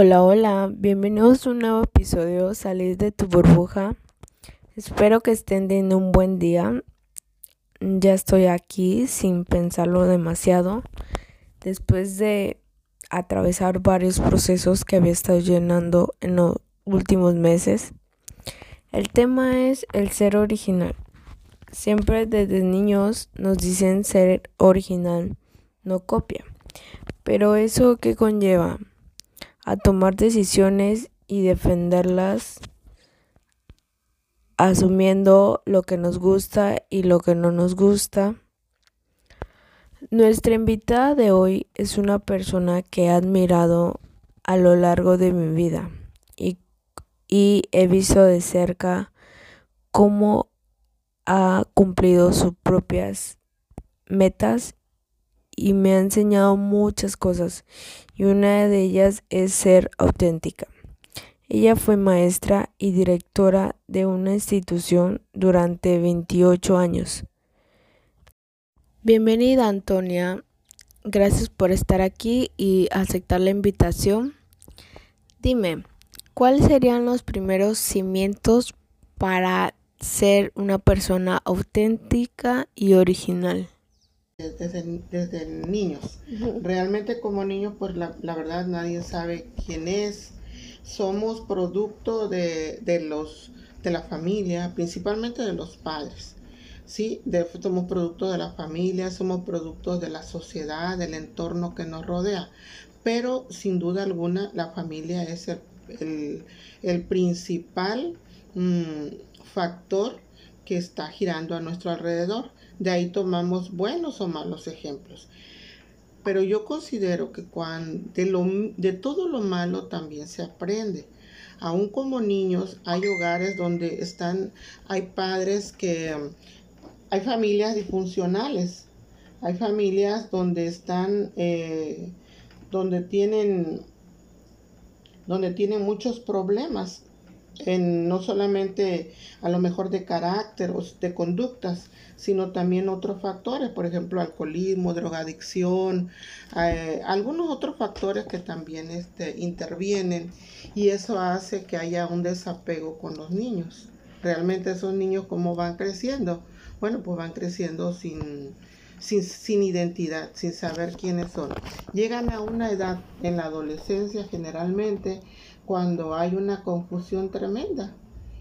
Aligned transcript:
Hola, 0.00 0.22
hola, 0.22 0.70
bienvenidos 0.72 1.44
a 1.44 1.50
un 1.50 1.58
nuevo 1.58 1.82
episodio 1.82 2.54
Salir 2.54 2.96
de 2.98 3.10
tu 3.10 3.26
burbuja. 3.26 3.96
Espero 4.76 5.22
que 5.22 5.32
estén 5.32 5.66
teniendo 5.66 5.98
un 5.98 6.12
buen 6.12 6.38
día. 6.38 6.84
Ya 7.80 8.14
estoy 8.14 8.46
aquí 8.46 9.08
sin 9.08 9.44
pensarlo 9.44 10.04
demasiado. 10.04 10.84
Después 11.60 12.16
de 12.16 12.60
atravesar 13.10 13.80
varios 13.80 14.20
procesos 14.20 14.84
que 14.84 14.94
había 14.94 15.10
estado 15.10 15.40
llenando 15.40 16.14
en 16.20 16.36
los 16.36 16.54
últimos 16.84 17.34
meses. 17.34 17.92
El 18.92 19.08
tema 19.08 19.66
es 19.66 19.84
el 19.92 20.10
ser 20.10 20.36
original. 20.36 20.94
Siempre 21.72 22.26
desde 22.26 22.62
niños 22.62 23.30
nos 23.34 23.58
dicen 23.58 24.04
ser 24.04 24.48
original, 24.58 25.36
no 25.82 25.98
copia. 25.98 26.44
Pero 27.24 27.56
eso 27.56 27.96
qué 27.96 28.14
conlleva? 28.14 28.78
A 29.68 29.76
tomar 29.76 30.16
decisiones 30.16 31.10
y 31.26 31.42
defenderlas 31.42 32.58
asumiendo 34.56 35.62
lo 35.66 35.82
que 35.82 35.98
nos 35.98 36.18
gusta 36.18 36.86
y 36.88 37.02
lo 37.02 37.20
que 37.20 37.34
no 37.34 37.52
nos 37.52 37.74
gusta. 37.74 38.34
Nuestra 40.10 40.54
invitada 40.54 41.14
de 41.14 41.32
hoy 41.32 41.66
es 41.74 41.98
una 41.98 42.18
persona 42.18 42.80
que 42.80 43.04
he 43.04 43.10
admirado 43.10 44.00
a 44.42 44.56
lo 44.56 44.74
largo 44.74 45.18
de 45.18 45.34
mi 45.34 45.54
vida 45.54 45.90
y, 46.34 46.56
y 47.28 47.64
he 47.70 47.88
visto 47.88 48.22
de 48.22 48.40
cerca 48.40 49.12
cómo 49.90 50.48
ha 51.26 51.64
cumplido 51.74 52.32
sus 52.32 52.54
propias 52.62 53.36
metas 54.06 54.77
y 55.58 55.72
me 55.74 55.94
ha 55.94 55.98
enseñado 55.98 56.56
muchas 56.56 57.16
cosas 57.16 57.64
y 58.14 58.24
una 58.24 58.68
de 58.68 58.82
ellas 58.82 59.24
es 59.28 59.52
ser 59.52 59.90
auténtica. 59.98 60.68
Ella 61.48 61.76
fue 61.76 61.96
maestra 61.96 62.70
y 62.78 62.92
directora 62.92 63.74
de 63.86 64.06
una 64.06 64.34
institución 64.34 65.22
durante 65.32 65.98
28 65.98 66.76
años. 66.76 67.24
Bienvenida 69.02 69.66
Antonia, 69.66 70.44
gracias 71.04 71.48
por 71.48 71.72
estar 71.72 72.02
aquí 72.02 72.50
y 72.56 72.88
aceptar 72.92 73.40
la 73.40 73.50
invitación. 73.50 74.34
Dime, 75.40 75.84
¿cuáles 76.34 76.66
serían 76.66 77.04
los 77.06 77.22
primeros 77.22 77.78
cimientos 77.78 78.74
para 79.16 79.74
ser 79.98 80.52
una 80.54 80.78
persona 80.78 81.40
auténtica 81.44 82.68
y 82.74 82.94
original? 82.94 83.68
Desde, 84.38 85.02
desde 85.10 85.46
niños. 85.46 86.20
Realmente 86.62 87.18
como 87.18 87.44
niños, 87.44 87.74
pues 87.76 87.96
la, 87.96 88.14
verdad 88.36 88.68
nadie 88.68 89.02
sabe 89.02 89.48
quién 89.66 89.88
es. 89.88 90.30
Somos 90.84 91.40
producto 91.40 92.28
de, 92.28 92.78
de, 92.82 93.00
los, 93.00 93.50
de 93.82 93.90
la 93.90 94.02
familia, 94.02 94.74
principalmente 94.76 95.42
de 95.42 95.54
los 95.54 95.76
padres. 95.76 96.36
Sí, 96.86 97.20
somos 97.60 97.86
producto 97.86 98.30
de 98.30 98.38
la 98.38 98.52
familia, 98.52 99.10
somos 99.10 99.44
producto 99.44 99.98
de 99.98 100.08
la 100.08 100.22
sociedad, 100.22 100.96
del 100.96 101.14
entorno 101.14 101.74
que 101.74 101.84
nos 101.84 102.06
rodea. 102.06 102.48
Pero 103.02 103.44
sin 103.50 103.80
duda 103.80 104.04
alguna 104.04 104.52
la 104.54 104.68
familia 104.68 105.24
es 105.24 105.48
el, 105.48 106.44
el, 106.82 107.02
principal 107.02 108.16
mm, 108.54 109.06
factor 109.52 110.20
que 110.64 110.76
está 110.76 111.08
girando 111.08 111.56
a 111.56 111.60
nuestro 111.60 111.90
alrededor. 111.90 112.52
De 112.78 112.90
ahí 112.90 113.08
tomamos 113.10 113.72
buenos 113.74 114.20
o 114.20 114.28
malos 114.28 114.66
ejemplos. 114.66 115.28
Pero 116.24 116.42
yo 116.42 116.64
considero 116.64 117.32
que 117.32 117.44
cuando 117.44 118.10
de, 118.14 118.26
lo, 118.26 118.44
de 118.76 118.92
todo 118.92 119.28
lo 119.28 119.40
malo 119.40 119.86
también 119.86 120.28
se 120.28 120.42
aprende. 120.42 121.06
Aún 121.60 121.88
como 121.88 122.20
niños 122.20 122.78
hay 122.84 123.06
hogares 123.06 123.56
donde 123.56 124.00
están, 124.00 124.52
hay 124.86 125.02
padres 125.14 125.72
que, 125.72 126.14
hay 127.10 127.20
familias 127.20 127.74
disfuncionales, 127.74 128.86
hay 129.40 129.54
familias 129.54 130.30
donde 130.30 130.66
están, 130.66 131.32
eh, 131.36 132.12
donde 132.70 133.00
tienen, 133.02 133.82
donde 135.26 135.52
tienen 135.52 135.82
muchos 135.82 136.20
problemas 136.20 137.02
en 137.66 138.08
no 138.08 138.22
solamente 138.22 139.14
a 139.42 139.48
lo 139.48 139.58
mejor 139.58 139.90
de 139.90 140.04
carácter 140.04 140.70
o 140.70 140.82
de 141.00 141.14
conductas, 141.14 141.90
sino 142.16 142.50
también 142.50 142.88
otros 142.88 143.22
factores, 143.22 143.70
por 143.70 143.86
ejemplo, 143.86 144.20
alcoholismo, 144.20 144.92
drogadicción, 144.92 146.10
eh, 146.56 147.00
algunos 147.06 147.48
otros 147.48 147.76
factores 147.76 148.26
que 148.26 148.38
también 148.38 148.90
este, 148.90 149.36
intervienen 149.38 150.32
y 150.74 150.88
eso 150.88 151.20
hace 151.20 151.64
que 151.64 151.76
haya 151.76 152.06
un 152.08 152.22
desapego 152.22 152.98
con 152.98 153.16
los 153.16 153.30
niños. 153.30 153.88
Realmente 154.22 154.72
esos 154.72 154.94
niños 154.94 155.26
cómo 155.28 155.54
van 155.54 155.76
creciendo, 155.76 156.42
bueno, 156.80 157.02
pues 157.02 157.16
van 157.16 157.32
creciendo 157.32 157.94
sin, 157.94 158.52
sin, 158.98 159.22
sin, 159.22 159.62
identidad, 159.62 160.30
sin 160.34 160.52
saber 160.52 160.96
quiénes 160.96 161.30
son. 161.30 161.50
Llegan 161.92 162.30
a 162.32 162.40
una 162.40 162.70
edad 162.70 162.98
en 163.22 163.36
la 163.36 163.44
adolescencia 163.44 164.24
generalmente 164.24 165.20
cuando 165.68 166.14
hay 166.14 166.34
una 166.34 166.64
confusión 166.64 167.30
tremenda 167.30 167.94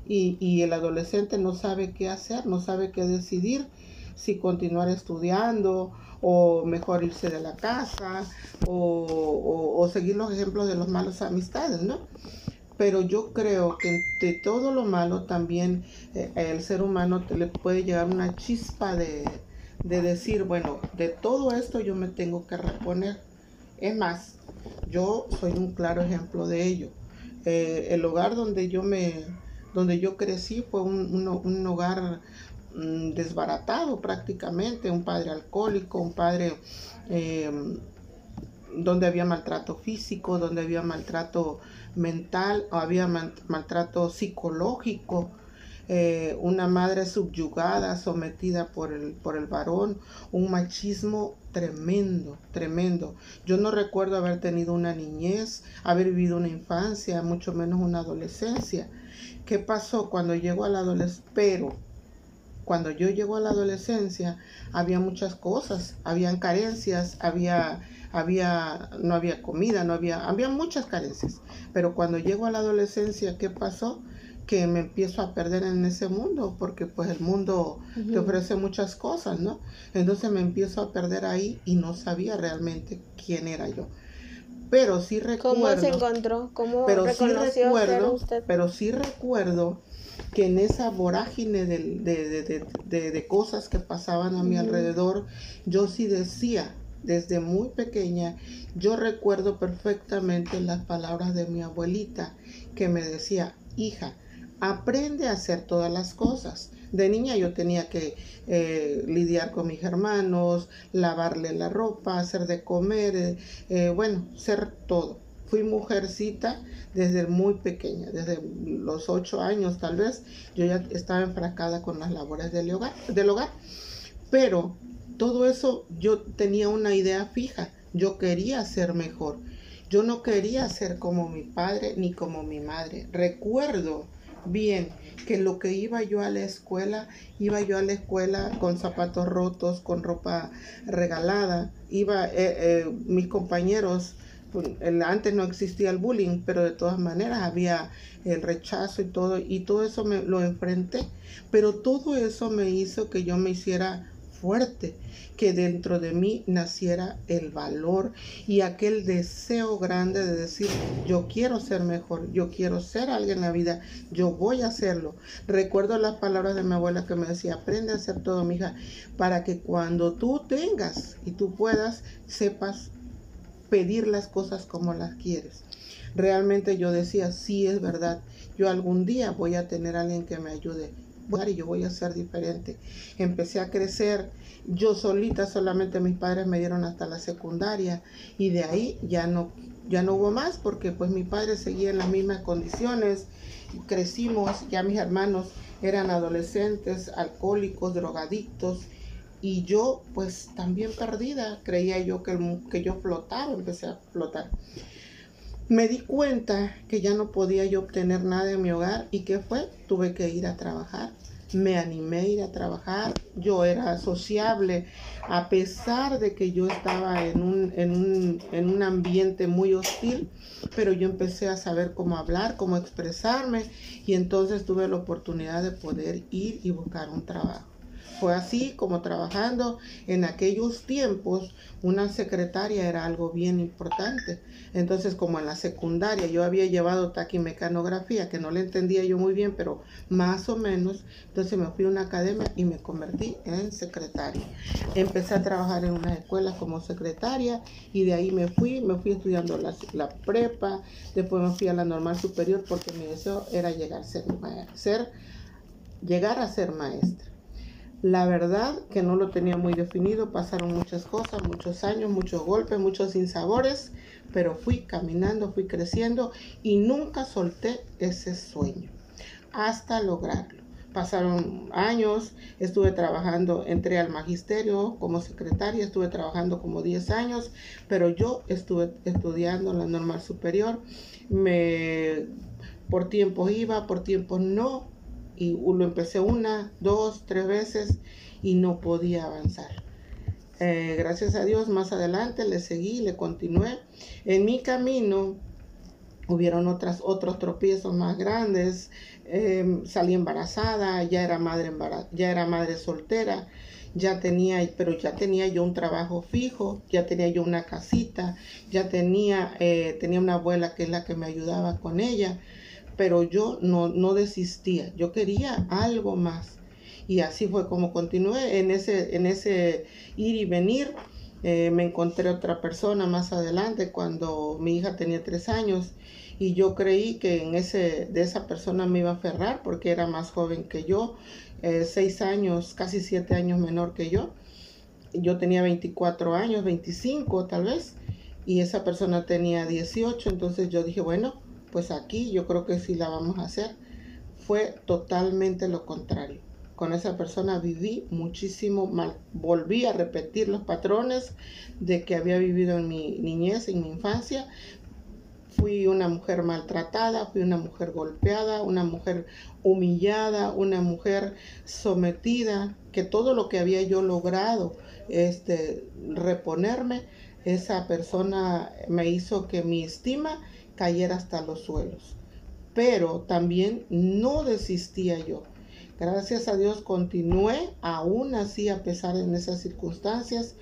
y, 0.06 0.62
el 0.62 0.72
adolescente 0.72 1.38
no 1.38 1.54
sabe 1.54 1.92
qué 1.92 2.08
hacer, 2.08 2.46
no 2.46 2.62
sabe 2.62 2.94
qué 2.94 3.04
decidir, 3.04 3.68
si 4.16 4.40
continuar 4.40 4.88
estudiando 4.88 5.92
o 6.22 6.64
mejor 6.66 7.04
irse 7.04 7.30
de 7.30 7.42
la 7.42 7.58
casa 7.58 8.26
o, 8.66 9.90
seguir 9.92 10.16
los 10.16 10.32
ejemplos 10.32 10.70
de 10.70 10.76
los 10.76 10.88
malos 10.88 11.22
amistades, 11.22 11.82
¿no? 11.82 12.00
Pero 12.78 13.02
yo 13.02 13.34
creo 13.34 13.78
que 13.78 14.06
de 14.22 14.32
todo 14.32 14.72
lo 14.72 14.86
malo 14.86 15.26
también 15.26 15.84
eh, 16.14 16.32
el 16.36 16.62
ser 16.62 16.82
humano 16.82 17.26
le 17.30 17.48
puede 17.48 17.84
llegar 17.84 18.08
una 18.08 18.38
chispa 18.38 18.96
de, 18.96 19.42
de 19.84 20.02
decir, 20.02 20.44
bueno, 20.44 20.80
de 20.94 21.10
todo 21.10 21.52
esto 21.52 21.82
yo 21.82 21.94
me 21.94 22.08
tengo 22.08 22.48
que 22.48 22.56
reponer. 22.56 23.18
Es 23.76 23.98
más, 23.98 24.38
yo 24.86 25.28
soy 25.30 25.58
un 25.58 25.74
claro 25.74 26.02
ejemplo 26.02 26.48
de 26.48 26.64
ello. 26.64 26.97
El 27.48 28.04
hogar 28.06 28.36
donde 28.36 28.68
yo 28.68 28.84
me, 28.84 29.26
donde 29.74 30.00
yo 30.00 30.18
crecí 30.18 30.66
fue 30.70 30.82
un, 30.82 31.68
hogar 31.68 32.22
mm, 32.76 33.12
desbaratado 33.12 34.02
prácticamente, 34.02 34.92
un 34.92 35.04
padre 35.04 35.30
alcohólico, 35.30 36.00
un 36.00 36.14
padre 36.14 36.58
eh, 37.10 37.50
donde 38.76 39.08
había 39.08 39.26
maltrato 39.26 39.76
físico, 39.76 40.40
donde 40.40 40.62
había 40.62 40.82
maltrato 40.82 41.60
mental, 41.96 42.66
había 42.72 43.08
maltrato 43.08 44.10
psicológico. 44.10 45.32
Eh, 45.90 46.36
una 46.42 46.68
madre 46.68 47.06
subyugada, 47.06 47.96
sometida 47.96 48.68
por 48.74 48.92
el, 48.92 49.14
por 49.14 49.38
el 49.38 49.48
varón, 49.48 50.00
un 50.32 50.52
machismo 50.52 51.38
tremendo, 51.52 52.38
tremendo. 52.52 53.16
Yo 53.46 53.58
no 53.58 53.72
recuerdo 53.72 54.18
haber 54.18 54.42
tenido 54.42 54.74
una 54.74 54.94
niñez, 54.94 55.64
haber 55.84 56.08
vivido 56.08 56.38
una 56.38 56.50
infancia, 56.50 57.22
mucho 57.22 57.54
menos 57.54 57.80
una 57.80 58.00
adolescencia. 58.00 58.90
¿Qué 59.46 59.60
pasó 59.60 60.10
cuando 60.10 60.36
llegó 60.36 60.66
a 60.66 60.70
la 60.70 60.80
adolescencia? 60.80 61.32
Pero 61.34 61.80
cuando 62.66 62.92
yo 62.92 63.10
llego 63.10 63.38
a 63.38 63.40
la 63.40 63.52
adolescencia 63.52 64.38
había 64.74 65.00
muchas 65.00 65.36
cosas, 65.36 65.96
habían 66.04 66.38
carencias, 66.38 67.16
había, 67.22 67.80
había, 68.12 68.90
no 69.00 69.16
había 69.16 69.42
comida, 69.42 69.86
no 69.86 69.94
había, 69.94 70.28
había 70.28 70.50
muchas 70.50 70.86
carencias. 70.86 71.42
Pero 71.72 71.96
cuando 71.96 72.18
llego 72.18 72.46
a 72.46 72.52
la 72.52 72.60
adolescencia, 72.60 73.38
¿qué 73.38 73.50
pasó? 73.50 74.04
Que 74.48 74.66
me 74.68 74.80
empiezo 74.82 75.22
a 75.22 75.34
perder 75.36 75.64
en 75.64 75.86
ese 75.86 76.08
mundo, 76.10 76.56
porque 76.60 76.88
pues 76.88 77.10
el 77.10 77.20
mundo 77.20 77.80
te 78.12 78.20
ofrece 78.20 78.56
muchas 78.56 78.96
cosas, 78.96 79.40
¿no? 79.40 79.62
Entonces 79.94 80.32
me 80.32 80.42
empiezo 80.42 80.82
a 80.82 80.94
perder 80.94 81.26
ahí 81.26 81.62
y 81.66 81.76
no 81.76 81.94
sabía 81.96 82.38
realmente 82.38 83.04
quién 83.24 83.48
era 83.48 83.70
yo. 83.70 83.90
Pero 84.70 85.02
sí 85.02 85.20
recuerdo. 85.20 85.44
¿Cómo 85.54 85.68
se 85.78 85.88
encontró? 85.88 86.52
¿Cómo 86.54 86.86
pero 86.88 87.06
reconoció 87.06 87.54
sí 87.54 87.64
recuerdo, 87.64 88.14
usted? 88.14 88.44
Pero 88.48 88.70
sí 88.70 88.92
recuerdo 88.92 89.84
que 90.34 90.46
en 90.48 90.60
esa 90.60 90.90
vorágine 90.90 91.66
de, 91.66 91.80
de, 92.02 92.68
de, 92.86 93.12
de 93.12 93.28
cosas 93.28 93.70
que 93.70 93.80
pasaban 93.80 94.36
a 94.36 94.44
mi 94.44 94.58
alrededor, 94.58 95.26
yo 95.66 95.88
sí 95.88 96.08
decía, 96.08 96.78
desde 97.02 97.40
muy 97.40 97.70
pequeña, 97.70 98.38
yo 98.74 98.96
recuerdo 98.96 99.60
perfectamente 99.60 100.60
las 100.62 100.86
palabras 100.86 101.34
de 101.34 101.48
mi 101.48 101.62
abuelita 101.62 102.38
que 102.76 102.88
me 102.90 103.02
decía, 103.04 103.58
hija, 103.76 104.18
aprende 104.60 105.28
a 105.28 105.34
hacer 105.34 105.62
todas 105.62 105.92
las 105.92 106.14
cosas. 106.14 106.72
De 106.92 107.10
niña 107.10 107.36
yo 107.36 107.54
tenía 107.54 107.90
que 107.90 108.16
eh, 108.48 109.04
lidiar 109.08 109.52
con 109.52 109.68
mis 109.68 109.84
hermanos, 109.84 110.70
lavarle 110.94 111.54
la 111.54 111.70
ropa, 111.70 112.20
hacer 112.20 112.48
de 112.48 112.64
comer, 112.64 113.16
eh, 113.16 113.38
eh, 113.70 113.90
bueno, 113.90 114.26
ser 114.36 114.72
todo. 114.88 115.20
Fui 115.48 115.64
mujercita 115.64 116.62
desde 116.94 117.28
muy 117.28 117.56
pequeña, 117.56 118.10
desde 118.12 118.40
los 118.66 119.10
ocho 119.10 119.42
años 119.42 119.78
tal 119.80 119.96
vez, 119.96 120.24
yo 120.56 120.66
ya 120.66 120.84
estaba 120.92 121.22
enfrascada 121.22 121.82
con 121.82 122.00
las 122.00 122.12
labores 122.12 122.52
del 122.52 122.72
hogar, 122.72 122.94
del 123.08 123.30
hogar. 123.30 123.50
Pero 124.30 124.78
todo 125.18 125.50
eso 125.50 125.86
yo 126.00 126.22
tenía 126.22 126.70
una 126.70 126.96
idea 126.96 127.26
fija, 127.26 127.74
yo 127.94 128.18
quería 128.18 128.64
ser 128.66 128.94
mejor. 128.94 129.40
Yo 129.90 130.04
no 130.04 130.22
quería 130.22 130.68
ser 130.68 131.00
como 131.00 131.30
mi 131.30 131.44
padre 131.44 131.94
ni 131.96 132.12
como 132.12 132.44
mi 132.44 132.60
madre. 132.60 133.08
Recuerdo 133.14 134.06
bien 134.44 134.98
que 135.26 135.38
lo 135.38 135.60
que 135.60 135.74
iba 135.74 136.04
yo 136.04 136.22
a 136.22 136.30
la 136.30 136.42
escuela, 136.44 137.10
iba 137.38 137.62
yo 137.62 137.78
a 137.78 137.82
la 137.82 137.94
escuela 137.94 138.58
con 138.60 138.78
zapatos 138.78 139.26
rotos, 139.28 139.82
con 139.82 140.04
ropa 140.04 140.52
regalada, 140.86 141.74
iba, 141.88 142.26
eh, 142.28 142.82
eh, 142.82 142.86
mis 143.06 143.28
compañeros, 143.28 144.18
pues, 144.50 144.78
antes 145.06 145.34
no 145.34 145.44
existía 145.44 145.90
el 145.90 145.98
bullying, 145.98 146.44
pero 146.46 146.64
de 146.64 146.72
todas 146.72 147.00
maneras 147.00 147.44
había 147.44 147.92
el 148.24 148.42
rechazo 148.42 149.02
y 149.02 149.12
todo, 149.12 149.38
y 149.40 149.66
todo 149.66 149.84
eso 149.86 150.06
me 150.06 150.24
lo 150.24 150.42
enfrenté, 150.44 151.00
pero 151.50 151.82
todo 151.82 152.16
eso 152.16 152.50
me 152.50 152.70
hizo 152.70 153.10
que 153.10 153.24
yo 153.24 153.38
me 153.38 153.52
hiciera 153.52 154.17
fuerte, 154.40 154.96
que 155.36 155.54
dentro 155.54 156.00
de 156.00 156.14
mí 156.14 156.44
naciera 156.48 157.18
el 157.28 157.52
valor 157.52 158.14
y 158.48 158.62
aquel 158.62 159.06
deseo 159.06 159.78
grande 159.78 160.26
de 160.26 160.36
decir, 160.36 160.68
yo 161.06 161.28
quiero 161.28 161.60
ser 161.60 161.84
mejor, 161.84 162.32
yo 162.32 162.50
quiero 162.50 162.82
ser 162.82 163.10
alguien 163.10 163.38
en 163.38 163.42
la 163.42 163.52
vida, 163.52 163.82
yo 164.12 164.32
voy 164.32 164.62
a 164.62 164.68
hacerlo. 164.68 165.16
Recuerdo 165.48 165.98
las 165.98 166.16
palabras 166.16 166.56
de 166.56 166.64
mi 166.64 166.74
abuela 166.74 167.06
que 167.06 167.16
me 167.16 167.28
decía, 167.28 167.56
aprende 167.56 167.94
a 167.94 167.98
hacer 167.98 168.22
todo, 168.22 168.44
mi 168.44 168.56
hija, 168.56 168.76
para 169.18 169.44
que 169.44 169.60
cuando 169.60 170.14
tú 170.14 170.42
tengas 170.48 171.18
y 171.26 171.32
tú 171.32 171.54
puedas, 171.54 172.04
sepas 172.28 172.90
pedir 173.70 174.08
las 174.08 174.28
cosas 174.28 174.66
como 174.66 174.94
las 174.94 175.16
quieres. 175.16 175.64
Realmente 176.16 176.78
yo 176.78 176.92
decía, 176.92 177.32
sí 177.32 177.68
es 177.68 177.82
verdad, 177.82 178.22
yo 178.58 178.70
algún 178.70 179.06
día 179.06 179.32
voy 179.32 179.56
a 179.56 179.68
tener 179.68 179.96
alguien 179.96 180.26
que 180.26 180.40
me 180.40 180.52
ayude 180.52 180.92
y 181.48 181.56
yo 181.56 181.66
voy 181.66 181.84
a 181.84 181.90
ser 181.90 182.14
diferente. 182.14 182.78
Empecé 183.18 183.60
a 183.60 183.70
crecer 183.70 184.32
yo 184.66 184.96
solita, 184.96 185.46
solamente 185.46 186.00
mis 186.00 186.18
padres 186.18 186.48
me 186.48 186.60
dieron 186.60 186.84
hasta 186.84 187.06
la 187.06 187.20
secundaria 187.20 188.02
y 188.38 188.50
de 188.50 188.64
ahí 188.64 188.98
ya 189.02 189.28
no, 189.28 189.52
ya 189.88 190.04
no 190.04 190.16
hubo 190.16 190.32
más 190.32 190.58
porque 190.58 190.92
pues 190.92 191.10
mi 191.12 191.24
padre 191.24 191.58
seguía 191.58 191.90
en 191.90 191.98
las 191.98 192.10
mismas 192.10 192.42
condiciones. 192.42 193.28
Crecimos, 193.88 194.68
ya 194.70 194.84
mis 194.84 194.98
hermanos 194.98 195.50
eran 195.82 196.10
adolescentes, 196.10 197.10
alcohólicos, 197.10 197.94
drogadictos 197.94 198.88
y 199.42 199.64
yo 199.66 200.04
pues 200.14 200.50
también 200.56 200.92
perdida, 200.98 201.62
creía 201.64 202.00
yo 202.00 202.24
que, 202.24 202.38
que 202.70 202.84
yo 202.84 203.00
flotaba, 203.02 203.54
empecé 203.54 203.88
a 203.88 204.00
flotar. 204.12 204.52
Me 205.70 205.90
di 205.90 206.00
cuenta 206.00 206.78
que 206.88 207.02
ya 207.02 207.14
no 207.14 207.34
podía 207.34 207.66
yo 207.66 207.82
obtener 207.82 208.24
nada 208.24 208.50
en 208.52 208.62
mi 208.62 208.72
hogar 208.72 209.10
y 209.12 209.26
que 209.26 209.40
fue, 209.40 209.68
tuve 209.90 210.14
que 210.14 210.30
ir 210.30 210.48
a 210.48 210.56
trabajar. 210.56 211.12
Me 211.52 211.78
animé 211.78 212.20
a 212.20 212.28
ir 212.28 212.42
a 212.42 212.54
trabajar, 212.54 213.14
yo 213.36 213.66
era 213.66 213.98
sociable, 213.98 214.86
a 215.28 215.50
pesar 215.50 216.20
de 216.20 216.36
que 216.36 216.54
yo 216.54 216.68
estaba 216.68 217.26
en 217.26 217.42
un, 217.42 217.74
en 217.76 217.92
un, 217.92 218.42
en 218.54 218.70
un 218.70 218.82
ambiente 218.82 219.48
muy 219.48 219.74
hostil, 219.74 220.30
pero 220.74 220.94
yo 220.94 221.10
empecé 221.10 221.50
a 221.50 221.58
saber 221.58 221.94
cómo 221.94 222.16
hablar, 222.16 222.56
cómo 222.56 222.78
expresarme 222.78 223.66
y 224.06 224.14
entonces 224.14 224.66
tuve 224.66 224.88
la 224.88 224.96
oportunidad 224.96 225.64
de 225.64 225.72
poder 225.72 226.24
ir 226.30 226.62
y 226.64 226.72
buscar 226.72 227.10
un 227.10 227.26
trabajo. 227.26 227.67
Fue 228.14 228.34
así 228.34 228.76
como 228.76 229.02
trabajando 229.02 229.80
en 230.08 230.24
aquellos 230.26 230.86
tiempos, 230.88 231.56
una 231.82 232.10
secretaria 232.10 232.90
era 232.90 233.06
algo 233.06 233.32
bien 233.32 233.60
importante. 233.60 234.44
Entonces, 234.74 235.16
como 235.16 235.40
en 235.40 235.46
la 235.46 235.56
secundaria 235.56 236.28
yo 236.28 236.44
había 236.44 236.66
llevado 236.66 237.12
taquimecanografía, 237.14 238.30
que 238.30 238.40
no 238.40 238.52
le 238.52 238.62
entendía 238.62 239.04
yo 239.06 239.18
muy 239.20 239.34
bien, 239.34 239.56
pero 239.56 239.84
más 240.10 240.50
o 240.50 240.58
menos, 240.58 241.06
entonces 241.28 241.58
me 241.60 241.72
fui 241.72 241.86
a 241.86 241.90
una 241.90 242.02
academia 242.02 242.54
y 242.56 242.66
me 242.66 242.82
convertí 242.82 243.42
en 243.46 243.72
secretaria. 243.72 244.52
Empecé 244.94 245.34
a 245.36 245.42
trabajar 245.44 245.86
en 245.86 245.94
una 245.94 246.14
escuela 246.16 246.58
como 246.58 246.80
secretaria 246.82 247.64
y 247.92 248.06
de 248.06 248.14
ahí 248.14 248.32
me 248.32 248.50
fui, 248.50 248.82
me 248.82 248.98
fui 249.00 249.12
estudiando 249.12 249.58
la, 249.58 249.78
la 249.92 250.20
prepa, 250.24 250.82
después 251.14 251.42
me 251.44 251.56
fui 251.58 251.68
a 251.68 251.74
la 251.74 251.86
normal 251.86 252.18
superior 252.18 252.66
porque 252.68 252.94
mi 252.94 253.06
deseo 253.08 253.48
era 253.52 253.72
llegar 253.72 254.02
a 254.02 254.04
ser, 254.04 254.26
ser 254.74 255.12
llegar 256.02 256.40
a 256.40 256.50
ser 256.50 256.72
maestra. 256.74 257.37
La 258.02 258.26
verdad 258.28 258.88
que 258.90 259.04
no 259.04 259.16
lo 259.16 259.32
tenía 259.32 259.58
muy 259.58 259.74
definido, 259.76 260.32
pasaron 260.32 260.74
muchas 260.74 261.06
cosas, 261.06 261.44
muchos 261.44 261.84
años, 261.84 262.10
muchos 262.12 262.44
golpes, 262.44 262.80
muchos 262.80 263.12
sinsabores, 263.12 263.94
pero 264.32 264.56
fui 264.56 264.86
caminando, 264.86 265.52
fui 265.54 265.68
creciendo 265.68 266.32
y 266.62 266.78
nunca 266.78 267.26
solté 267.26 267.88
ese 268.00 268.36
sueño 268.36 268.92
hasta 269.52 270.02
lograrlo. 270.04 270.64
Pasaron 270.94 271.70
años, 271.74 272.36
estuve 272.60 272.92
trabajando, 272.92 273.66
entré 273.68 274.00
al 274.00 274.10
magisterio 274.10 274.98
como 275.00 275.22
secretaria, 275.22 275.84
estuve 275.84 276.08
trabajando 276.08 276.60
como 276.62 276.82
10 276.82 277.12
años, 277.12 277.52
pero 277.88 278.10
yo 278.10 278.46
estuve 278.48 278.96
estudiando 279.06 279.74
la 279.74 279.86
normal 279.86 280.22
superior, 280.22 280.84
me 281.30 282.28
por 282.90 283.10
tiempo 283.10 283.50
iba, 283.50 283.86
por 283.88 284.04
tiempo 284.04 284.40
no, 284.40 284.97
y 285.38 285.52
lo 285.52 285.84
empecé 285.84 286.20
una, 286.20 286.72
dos, 286.80 287.26
tres 287.26 287.48
veces 287.48 288.00
y 288.42 288.56
no 288.56 288.82
podía 288.82 289.26
avanzar. 289.26 289.84
Eh, 290.60 290.96
gracias 290.98 291.36
a 291.36 291.46
Dios, 291.46 291.70
más 291.70 291.92
adelante 291.92 292.44
le 292.46 292.60
seguí, 292.60 293.02
le 293.02 293.16
continué. 293.16 293.78
En 294.26 294.44
mi 294.46 294.62
camino 294.62 295.36
hubieron 296.28 296.68
otras, 296.68 297.00
otros 297.04 297.38
tropiezos 297.38 297.94
más 297.94 298.18
grandes. 298.18 298.90
Em, 299.26 299.86
salí 299.86 300.14
embarazada, 300.14 301.04
ya 301.04 301.24
era 301.24 301.38
madre 301.38 301.72
ya 302.12 302.32
era 302.32 302.46
madre 302.48 302.76
soltera, 302.76 303.48
ya 303.94 304.20
tenía, 304.20 304.68
pero 304.78 304.98
ya 304.98 305.16
tenía 305.16 305.48
yo 305.48 305.64
un 305.64 305.74
trabajo 305.74 306.22
fijo, 306.22 306.82
ya 306.90 307.06
tenía 307.06 307.28
yo 307.28 307.44
una 307.44 307.64
casita, 307.64 308.36
ya 308.72 308.90
tenía, 308.90 309.56
eh, 309.60 309.98
tenía 310.00 310.20
una 310.20 310.36
abuela 310.36 310.76
que 310.76 310.84
es 310.84 310.90
la 310.90 311.06
que 311.06 311.16
me 311.16 311.28
ayudaba 311.28 311.80
con 311.80 312.00
ella 312.00 312.40
pero 312.98 313.24
yo 313.24 313.60
no, 313.62 313.88
no 313.88 314.14
desistía, 314.14 314.94
yo 314.96 315.12
quería 315.12 315.68
algo 315.70 316.16
más. 316.16 316.58
Y 317.08 317.22
así 317.22 317.48
fue 317.48 317.70
como 317.70 317.94
continué 317.94 318.60
en 318.60 318.72
ese, 318.72 319.16
en 319.16 319.26
ese 319.26 319.86
ir 320.18 320.36
y 320.36 320.46
venir. 320.46 320.94
Eh, 321.44 321.70
me 321.72 321.84
encontré 321.84 322.30
otra 322.30 322.62
persona 322.62 323.06
más 323.06 323.32
adelante 323.32 323.92
cuando 323.92 324.58
mi 324.60 324.78
hija 324.78 324.98
tenía 324.98 325.24
tres 325.24 325.50
años 325.50 325.92
y 326.40 326.56
yo 326.56 326.76
creí 326.76 327.20
que 327.20 327.44
en 327.44 327.56
ese, 327.56 328.08
de 328.12 328.22
esa 328.22 328.48
persona 328.48 328.86
me 328.86 329.00
iba 329.00 329.12
a 329.12 329.14
aferrar 329.14 329.62
porque 329.64 329.92
era 329.92 330.08
más 330.08 330.32
joven 330.32 330.68
que 330.68 330.84
yo, 330.84 331.16
eh, 331.62 331.84
seis 331.86 332.22
años, 332.22 332.74
casi 332.74 333.00
siete 333.02 333.36
años 333.36 333.60
menor 333.60 333.94
que 333.94 334.10
yo. 334.10 334.32
Yo 335.14 335.38
tenía 335.38 335.62
24 335.62 336.36
años, 336.36 336.64
25 336.64 337.48
tal 337.48 337.64
vez, 337.64 337.96
y 338.46 338.60
esa 338.60 338.84
persona 338.84 339.26
tenía 339.26 339.66
18, 339.66 340.30
entonces 340.30 340.70
yo 340.70 340.84
dije, 340.84 341.02
bueno, 341.02 341.42
pues 341.72 341.92
aquí 341.92 342.32
yo 342.32 342.48
creo 342.48 342.66
que 342.66 342.80
sí 342.80 342.96
la 342.96 343.10
vamos 343.10 343.38
a 343.40 343.44
hacer. 343.44 343.76
Fue 344.46 344.76
totalmente 344.86 345.68
lo 345.68 345.86
contrario. 345.86 346.42
Con 346.76 346.94
esa 346.94 347.18
persona 347.18 347.60
viví 347.60 348.06
muchísimo 348.12 348.86
mal. 348.86 349.18
Volví 349.34 349.86
a 349.86 349.94
repetir 349.94 350.48
los 350.48 350.62
patrones 350.62 351.34
de 351.80 352.04
que 352.04 352.16
había 352.16 352.38
vivido 352.38 352.78
en 352.78 352.88
mi 352.88 353.18
niñez, 353.20 353.68
en 353.68 353.82
mi 353.82 353.90
infancia. 353.90 354.48
Fui 355.50 355.88
una 355.88 356.08
mujer 356.08 356.44
maltratada, 356.44 357.26
fui 357.26 357.42
una 357.42 357.58
mujer 357.58 357.92
golpeada, 357.92 358.62
una 358.62 358.84
mujer 358.84 359.26
humillada, 359.64 360.52
una 360.52 360.82
mujer 360.82 361.34
sometida, 361.66 362.78
que 362.92 363.04
todo 363.04 363.34
lo 363.34 363.50
que 363.50 363.58
había 363.58 363.82
yo 363.82 364.04
logrado 364.04 364.78
este, 365.10 365.84
reponerme, 366.10 367.02
esa 367.44 367.88
persona 367.88 368.72
me 368.88 369.08
hizo 369.08 369.48
que 369.48 369.64
mi 369.64 369.84
estima 369.84 370.42
cayera 370.78 371.18
hasta 371.18 371.42
los 371.42 371.66
suelos. 371.66 372.16
Pero 372.74 373.26
también 373.28 373.86
no 373.90 374.44
desistía 374.44 375.20
yo. 375.20 375.44
Gracias 376.00 376.48
a 376.48 376.56
Dios 376.56 376.82
continué 376.82 377.72
aún 377.82 378.36
así 378.36 378.70
a 378.70 378.84
pesar 378.84 379.16
de 379.16 379.36
esas 379.36 379.60
circunstancias, 379.60 380.56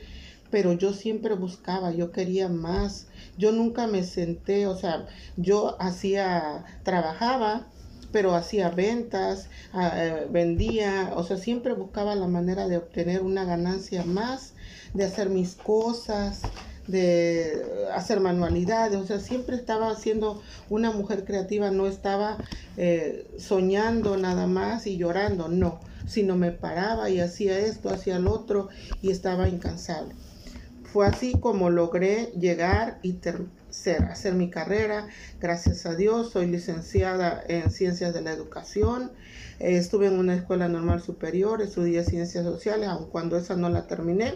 pero 0.50 0.72
yo 0.72 0.94
siempre 0.94 1.36
buscaba, 1.36 1.92
yo 1.92 2.12
quería 2.12 2.48
más. 2.48 3.08
Yo 3.38 3.52
nunca 3.52 3.86
me 3.86 4.04
senté, 4.04 4.66
o 4.66 4.78
sea, 4.78 5.08
yo 5.36 5.76
hacía, 5.82 6.64
trabajaba, 6.84 7.68
pero 8.14 8.34
hacía 8.34 8.70
ventas, 8.70 9.50
ah, 9.74 9.92
eh, 9.94 10.28
vendía, 10.32 11.12
o 11.18 11.24
sea, 11.24 11.36
siempre 11.36 11.74
buscaba 11.74 12.16
la 12.16 12.28
manera 12.28 12.70
de 12.70 12.78
obtener 12.78 13.22
una 13.22 13.44
ganancia 13.44 14.06
más, 14.06 14.54
de 14.94 15.04
hacer 15.04 15.30
mis 15.30 15.56
cosas, 15.56 16.44
de 16.88 17.63
hacer 17.94 18.20
manualidades, 18.20 18.98
o 18.98 19.06
sea, 19.06 19.20
siempre 19.20 19.56
estaba 19.56 19.96
siendo 19.96 20.42
una 20.70 20.92
mujer 20.92 21.25
creativa, 21.25 21.72
no 21.72 21.88
estaba 21.88 22.38
eh, 22.77 23.27
soñando 23.38 24.18
nada 24.18 24.48
más 24.48 24.86
y 24.88 24.98
llorando, 24.98 25.48
no, 25.48 25.80
sino 26.08 26.36
me 26.36 26.51
paraba 26.51 27.10
y 27.10 27.20
hacía 27.20 27.58
esto, 27.60 27.89
hacía 27.89 28.20
lo 28.20 28.34
otro 28.34 28.70
y 29.01 29.12
estaba 29.12 29.50
incansable. 29.50 30.13
Fue 30.84 31.06
así 31.06 31.34
como 31.39 31.70
logré 31.70 32.32
llegar 32.39 33.00
y 33.01 33.20
ser, 33.70 34.04
hacer 34.04 34.34
mi 34.34 34.50
carrera. 34.50 35.08
Gracias 35.42 35.86
a 35.86 35.96
Dios, 35.96 36.32
soy 36.32 36.48
licenciada 36.48 37.44
en 37.50 37.70
Ciencias 37.70 38.13
de 38.13 38.22
la 38.22 38.32
Educación. 38.32 39.12
estuve 39.60 40.08
en 40.08 40.18
una 40.20 40.36
escuela 40.36 40.70
normal 40.70 41.01
superior, 41.01 41.62
estudié 41.62 42.04
Ciencias 42.04 42.46
Sociales, 42.46 42.88
aun 42.88 43.10
cuando 43.10 43.38
esa 43.38 43.58
no 43.58 43.70
la 43.70 43.88
terminé. 43.88 44.36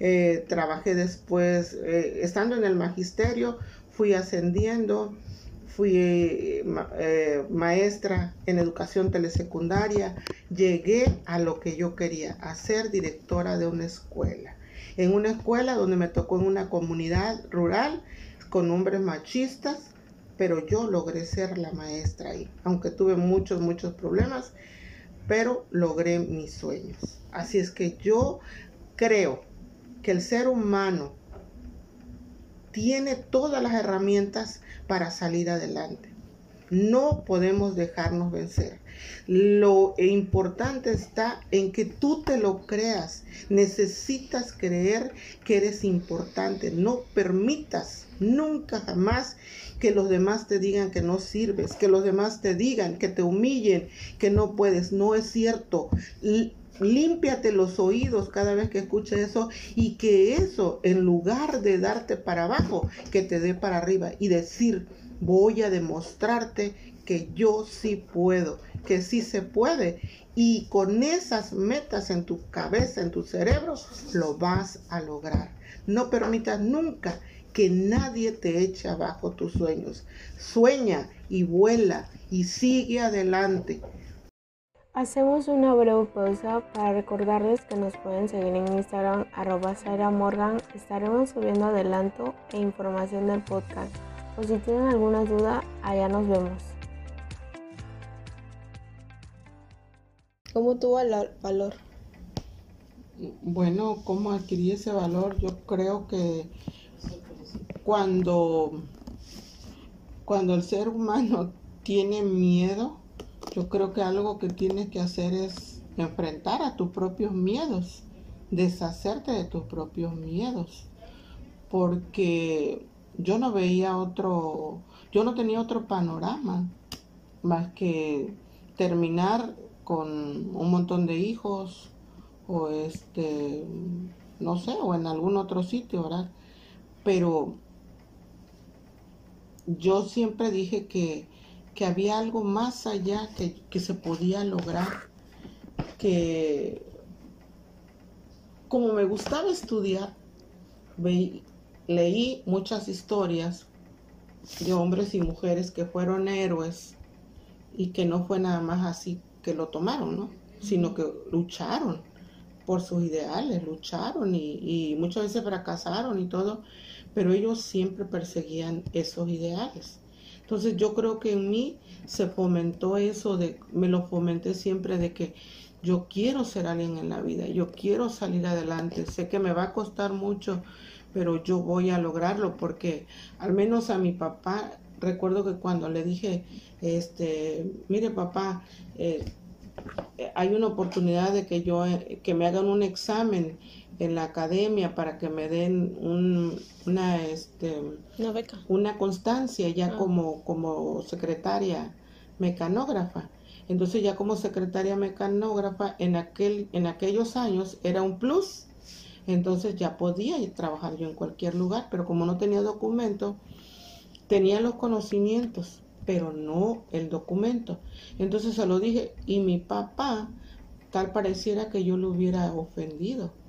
Eh, 0.00 0.44
trabajé 0.48 0.94
después, 0.94 1.74
eh, 1.74 2.20
estando 2.22 2.56
en 2.56 2.64
el 2.64 2.74
magisterio, 2.74 3.58
fui 3.90 4.14
ascendiendo, 4.14 5.14
fui 5.66 5.92
eh, 5.96 7.44
maestra 7.50 8.34
en 8.46 8.58
educación 8.58 9.10
telesecundaria, 9.10 10.16
llegué 10.54 11.18
a 11.24 11.38
lo 11.38 11.60
que 11.60 11.76
yo 11.76 11.96
quería, 11.96 12.36
a 12.40 12.54
ser 12.54 12.90
directora 12.90 13.58
de 13.58 13.66
una 13.66 13.86
escuela. 13.86 14.54
En 14.96 15.14
una 15.14 15.30
escuela 15.30 15.74
donde 15.74 15.96
me 15.96 16.08
tocó 16.08 16.38
en 16.38 16.46
una 16.46 16.68
comunidad 16.68 17.40
rural 17.50 18.02
con 18.50 18.70
hombres 18.70 19.00
machistas, 19.00 19.78
pero 20.36 20.66
yo 20.66 20.90
logré 20.90 21.24
ser 21.24 21.56
la 21.56 21.72
maestra 21.72 22.30
ahí, 22.30 22.50
aunque 22.64 22.90
tuve 22.90 23.16
muchos, 23.16 23.60
muchos 23.60 23.94
problemas, 23.94 24.52
pero 25.28 25.66
logré 25.70 26.18
mis 26.18 26.52
sueños. 26.52 27.18
Así 27.30 27.58
es 27.58 27.70
que 27.70 27.96
yo 28.02 28.40
creo 28.96 29.44
que 30.02 30.10
el 30.10 30.20
ser 30.20 30.48
humano 30.48 31.14
tiene 32.72 33.14
todas 33.14 33.62
las 33.62 33.74
herramientas 33.74 34.60
para 34.86 35.10
salir 35.10 35.50
adelante. 35.50 36.10
No 36.70 37.24
podemos 37.26 37.76
dejarnos 37.76 38.32
vencer. 38.32 38.80
Lo 39.26 39.94
importante 39.98 40.90
está 40.90 41.40
en 41.50 41.70
que 41.70 41.84
tú 41.84 42.22
te 42.22 42.38
lo 42.38 42.66
creas. 42.66 43.24
Necesitas 43.50 44.52
creer 44.52 45.12
que 45.44 45.58
eres 45.58 45.84
importante. 45.84 46.70
No 46.70 47.00
permitas 47.12 48.06
nunca 48.20 48.80
jamás 48.80 49.36
que 49.80 49.90
los 49.90 50.08
demás 50.08 50.48
te 50.48 50.58
digan 50.58 50.90
que 50.90 51.02
no 51.02 51.18
sirves, 51.18 51.74
que 51.74 51.88
los 51.88 52.04
demás 52.04 52.40
te 52.40 52.54
digan, 52.54 52.96
que 52.96 53.08
te 53.08 53.22
humillen, 53.22 53.88
que 54.18 54.30
no 54.30 54.56
puedes. 54.56 54.92
No 54.92 55.14
es 55.14 55.30
cierto 55.30 55.90
límpiate 56.80 57.52
los 57.52 57.78
oídos 57.78 58.28
cada 58.30 58.54
vez 58.54 58.70
que 58.70 58.80
escuches 58.80 59.30
eso 59.30 59.48
y 59.74 59.94
que 59.96 60.34
eso, 60.34 60.80
en 60.82 61.00
lugar 61.00 61.62
de 61.62 61.78
darte 61.78 62.16
para 62.16 62.44
abajo, 62.44 62.88
que 63.10 63.22
te 63.22 63.40
dé 63.40 63.54
para 63.54 63.78
arriba 63.78 64.12
y 64.18 64.28
decir, 64.28 64.88
voy 65.20 65.62
a 65.62 65.70
demostrarte 65.70 66.74
que 67.04 67.28
yo 67.34 67.66
sí 67.66 67.96
puedo, 67.96 68.58
que 68.86 69.02
sí 69.02 69.22
se 69.22 69.42
puede. 69.42 70.00
Y 70.34 70.66
con 70.68 71.02
esas 71.02 71.52
metas 71.52 72.10
en 72.10 72.24
tu 72.24 72.48
cabeza, 72.50 73.02
en 73.02 73.10
tu 73.10 73.22
cerebro, 73.22 73.74
lo 74.12 74.38
vas 74.38 74.80
a 74.88 75.00
lograr. 75.00 75.54
No 75.86 76.10
permitas 76.10 76.60
nunca 76.60 77.20
que 77.52 77.68
nadie 77.68 78.32
te 78.32 78.60
eche 78.60 78.88
abajo 78.88 79.32
tus 79.32 79.52
sueños. 79.52 80.04
Sueña 80.38 81.10
y 81.28 81.42
vuela 81.42 82.08
y 82.30 82.44
sigue 82.44 83.00
adelante. 83.00 83.82
Hacemos 84.94 85.48
una 85.48 85.72
breve 85.72 86.04
pausa 86.04 86.60
para 86.74 86.92
recordarles 86.92 87.62
que 87.62 87.76
nos 87.76 87.96
pueden 87.96 88.28
seguir 88.28 88.54
en 88.54 88.76
Instagram 88.76 89.24
arroba 89.32 89.74
Morgan. 90.10 90.58
Estaremos 90.74 91.30
subiendo 91.30 91.64
adelanto 91.64 92.34
e 92.52 92.58
información 92.58 93.26
del 93.26 93.42
podcast. 93.42 93.90
O 94.36 94.42
si 94.42 94.58
tienen 94.58 94.88
alguna 94.88 95.24
duda, 95.24 95.64
allá 95.82 96.10
nos 96.10 96.28
vemos. 96.28 96.62
¿Cómo 100.52 100.76
tuvo 100.76 101.00
el 101.00 101.30
valor? 101.40 101.72
Bueno, 103.40 103.96
¿cómo 104.04 104.32
adquirí 104.32 104.72
ese 104.72 104.92
valor? 104.92 105.38
Yo 105.38 105.64
creo 105.64 106.06
que 106.06 106.50
cuando, 107.82 108.82
cuando 110.26 110.54
el 110.54 110.62
ser 110.62 110.90
humano 110.90 111.54
tiene 111.82 112.20
miedo, 112.20 113.01
yo 113.54 113.68
creo 113.68 113.92
que 113.92 114.02
algo 114.02 114.38
que 114.38 114.48
tienes 114.48 114.88
que 114.88 115.00
hacer 115.00 115.34
es 115.34 115.82
enfrentar 115.96 116.62
a 116.62 116.76
tus 116.76 116.90
propios 116.90 117.32
miedos, 117.32 118.02
deshacerte 118.50 119.32
de 119.32 119.44
tus 119.44 119.64
propios 119.64 120.14
miedos, 120.14 120.86
porque 121.70 122.86
yo 123.18 123.38
no 123.38 123.52
veía 123.52 123.96
otro, 123.96 124.80
yo 125.12 125.24
no 125.24 125.34
tenía 125.34 125.60
otro 125.60 125.86
panorama 125.86 126.68
más 127.42 127.72
que 127.74 128.34
terminar 128.76 129.54
con 129.84 130.56
un 130.56 130.70
montón 130.70 131.06
de 131.06 131.18
hijos 131.18 131.90
o 132.48 132.68
este, 132.68 133.66
no 134.40 134.56
sé, 134.56 134.76
o 134.80 134.94
en 134.94 135.06
algún 135.06 135.36
otro 135.36 135.62
sitio, 135.62 136.04
¿verdad? 136.04 136.30
Pero 137.04 137.54
yo 139.66 140.02
siempre 140.04 140.50
dije 140.50 140.86
que 140.86 141.26
que 141.74 141.86
había 141.86 142.18
algo 142.18 142.44
más 142.44 142.86
allá 142.86 143.28
que, 143.36 143.80
se 143.80 143.94
podía 143.94 144.44
lograr, 144.44 144.88
que 145.98 146.82
como 148.68 148.92
me 148.92 149.04
gustaba 149.04 149.50
estudiar, 149.50 150.16
leí 151.86 152.42
muchas 152.46 152.88
historias 152.88 153.66
de 154.60 154.72
hombres 154.72 155.14
y 155.14 155.20
mujeres 155.20 155.70
que 155.70 155.86
fueron 155.86 156.28
héroes 156.28 156.96
y 157.72 157.92
que 157.92 158.04
no 158.04 158.26
fue 158.26 158.38
nada 158.40 158.60
más 158.60 158.84
así 158.86 159.22
que 159.42 159.54
lo 159.54 159.68
tomaron, 159.68 160.16
¿no? 160.16 160.30
Sino 160.60 160.94
que 160.94 161.04
lucharon 161.30 162.02
por 162.64 162.80
sus 162.82 163.02
ideales, 163.04 163.62
lucharon 163.64 164.34
y, 164.34 164.92
y 164.92 164.96
muchas 164.96 165.24
veces 165.24 165.44
fracasaron 165.44 166.20
y 166.20 166.28
todo, 166.28 166.64
pero 167.14 167.32
ellos 167.32 167.62
siempre 167.62 168.04
perseguían 168.04 168.84
esos 168.92 169.28
ideales. 169.28 170.01
Entonces 170.52 170.76
yo 170.76 170.92
creo 170.92 171.18
que 171.18 171.32
en 171.32 171.48
mí 171.48 171.78
se 172.04 172.26
fomentó 172.26 172.98
eso, 172.98 173.38
de, 173.38 173.58
me 173.72 173.88
lo 173.88 174.02
fomenté 174.02 174.52
siempre 174.52 174.98
de 174.98 175.14
que 175.14 175.32
yo 175.82 176.08
quiero 176.10 176.44
ser 176.44 176.66
alguien 176.66 176.98
en 176.98 177.08
la 177.08 177.22
vida, 177.22 177.46
yo 177.46 177.72
quiero 177.72 178.10
salir 178.10 178.46
adelante, 178.46 179.06
sé 179.06 179.30
que 179.30 179.38
me 179.38 179.54
va 179.54 179.62
a 179.62 179.72
costar 179.72 180.12
mucho, 180.12 180.62
pero 181.14 181.42
yo 181.42 181.60
voy 181.60 181.88
a 181.88 181.96
lograrlo 181.96 182.58
porque 182.58 183.06
al 183.38 183.54
menos 183.54 183.88
a 183.88 183.96
mi 183.96 184.12
papá, 184.12 184.72
recuerdo 185.00 185.42
que 185.42 185.58
cuando 185.58 185.88
le 185.88 186.04
dije, 186.04 186.44
este, 186.82 187.72
mire 187.88 188.10
papá, 188.10 188.62
eh, 188.98 189.24
hay 190.34 190.54
una 190.54 190.66
oportunidad 190.66 191.32
de 191.32 191.46
que 191.46 191.62
yo, 191.62 191.86
eh, 191.86 192.20
que 192.22 192.34
me 192.34 192.46
hagan 192.46 192.66
un 192.66 192.82
examen 192.82 193.56
en 194.02 194.16
la 194.16 194.24
academia 194.24 194.96
para 194.96 195.16
que 195.16 195.28
me 195.28 195.48
den 195.48 195.96
una, 196.00 197.24
este, 197.24 197.80
una 198.18 198.32
beca. 198.32 198.58
Una 198.66 198.98
constancia 198.98 199.68
ya 199.68 199.92
ah. 199.94 199.96
como, 199.96 200.42
como 200.42 201.02
secretaria 201.02 201.94
mecanógrafa. 202.40 203.30
Entonces 203.68 204.02
ya 204.02 204.16
como 204.16 204.34
secretaria 204.34 204.96
mecanógrafa 204.96 205.94
en, 206.00 206.16
aquel, 206.16 206.68
en 206.72 206.88
aquellos 206.88 207.36
años 207.36 207.78
era 207.84 208.02
un 208.02 208.18
plus. 208.18 208.66
Entonces 209.28 209.76
ya 209.76 209.96
podía 209.96 210.36
trabajar 210.52 210.96
yo 210.96 211.08
en 211.08 211.14
cualquier 211.14 211.54
lugar, 211.54 211.86
pero 211.88 212.04
como 212.04 212.26
no 212.26 212.38
tenía 212.38 212.60
documento, 212.60 213.36
tenía 214.26 214.60
los 214.60 214.74
conocimientos, 214.74 215.80
pero 216.06 216.32
no 216.32 216.82
el 216.90 217.08
documento. 217.08 217.78
Entonces 218.18 218.56
se 218.56 218.66
lo 218.66 218.80
dije 218.80 219.14
y 219.26 219.38
mi 219.38 219.58
papá 219.58 220.28
tal 220.90 221.12
pareciera 221.12 221.70
que 221.70 221.84
yo 221.84 221.96
lo 221.96 222.08
hubiera 222.08 222.52
ofendido 222.52 223.41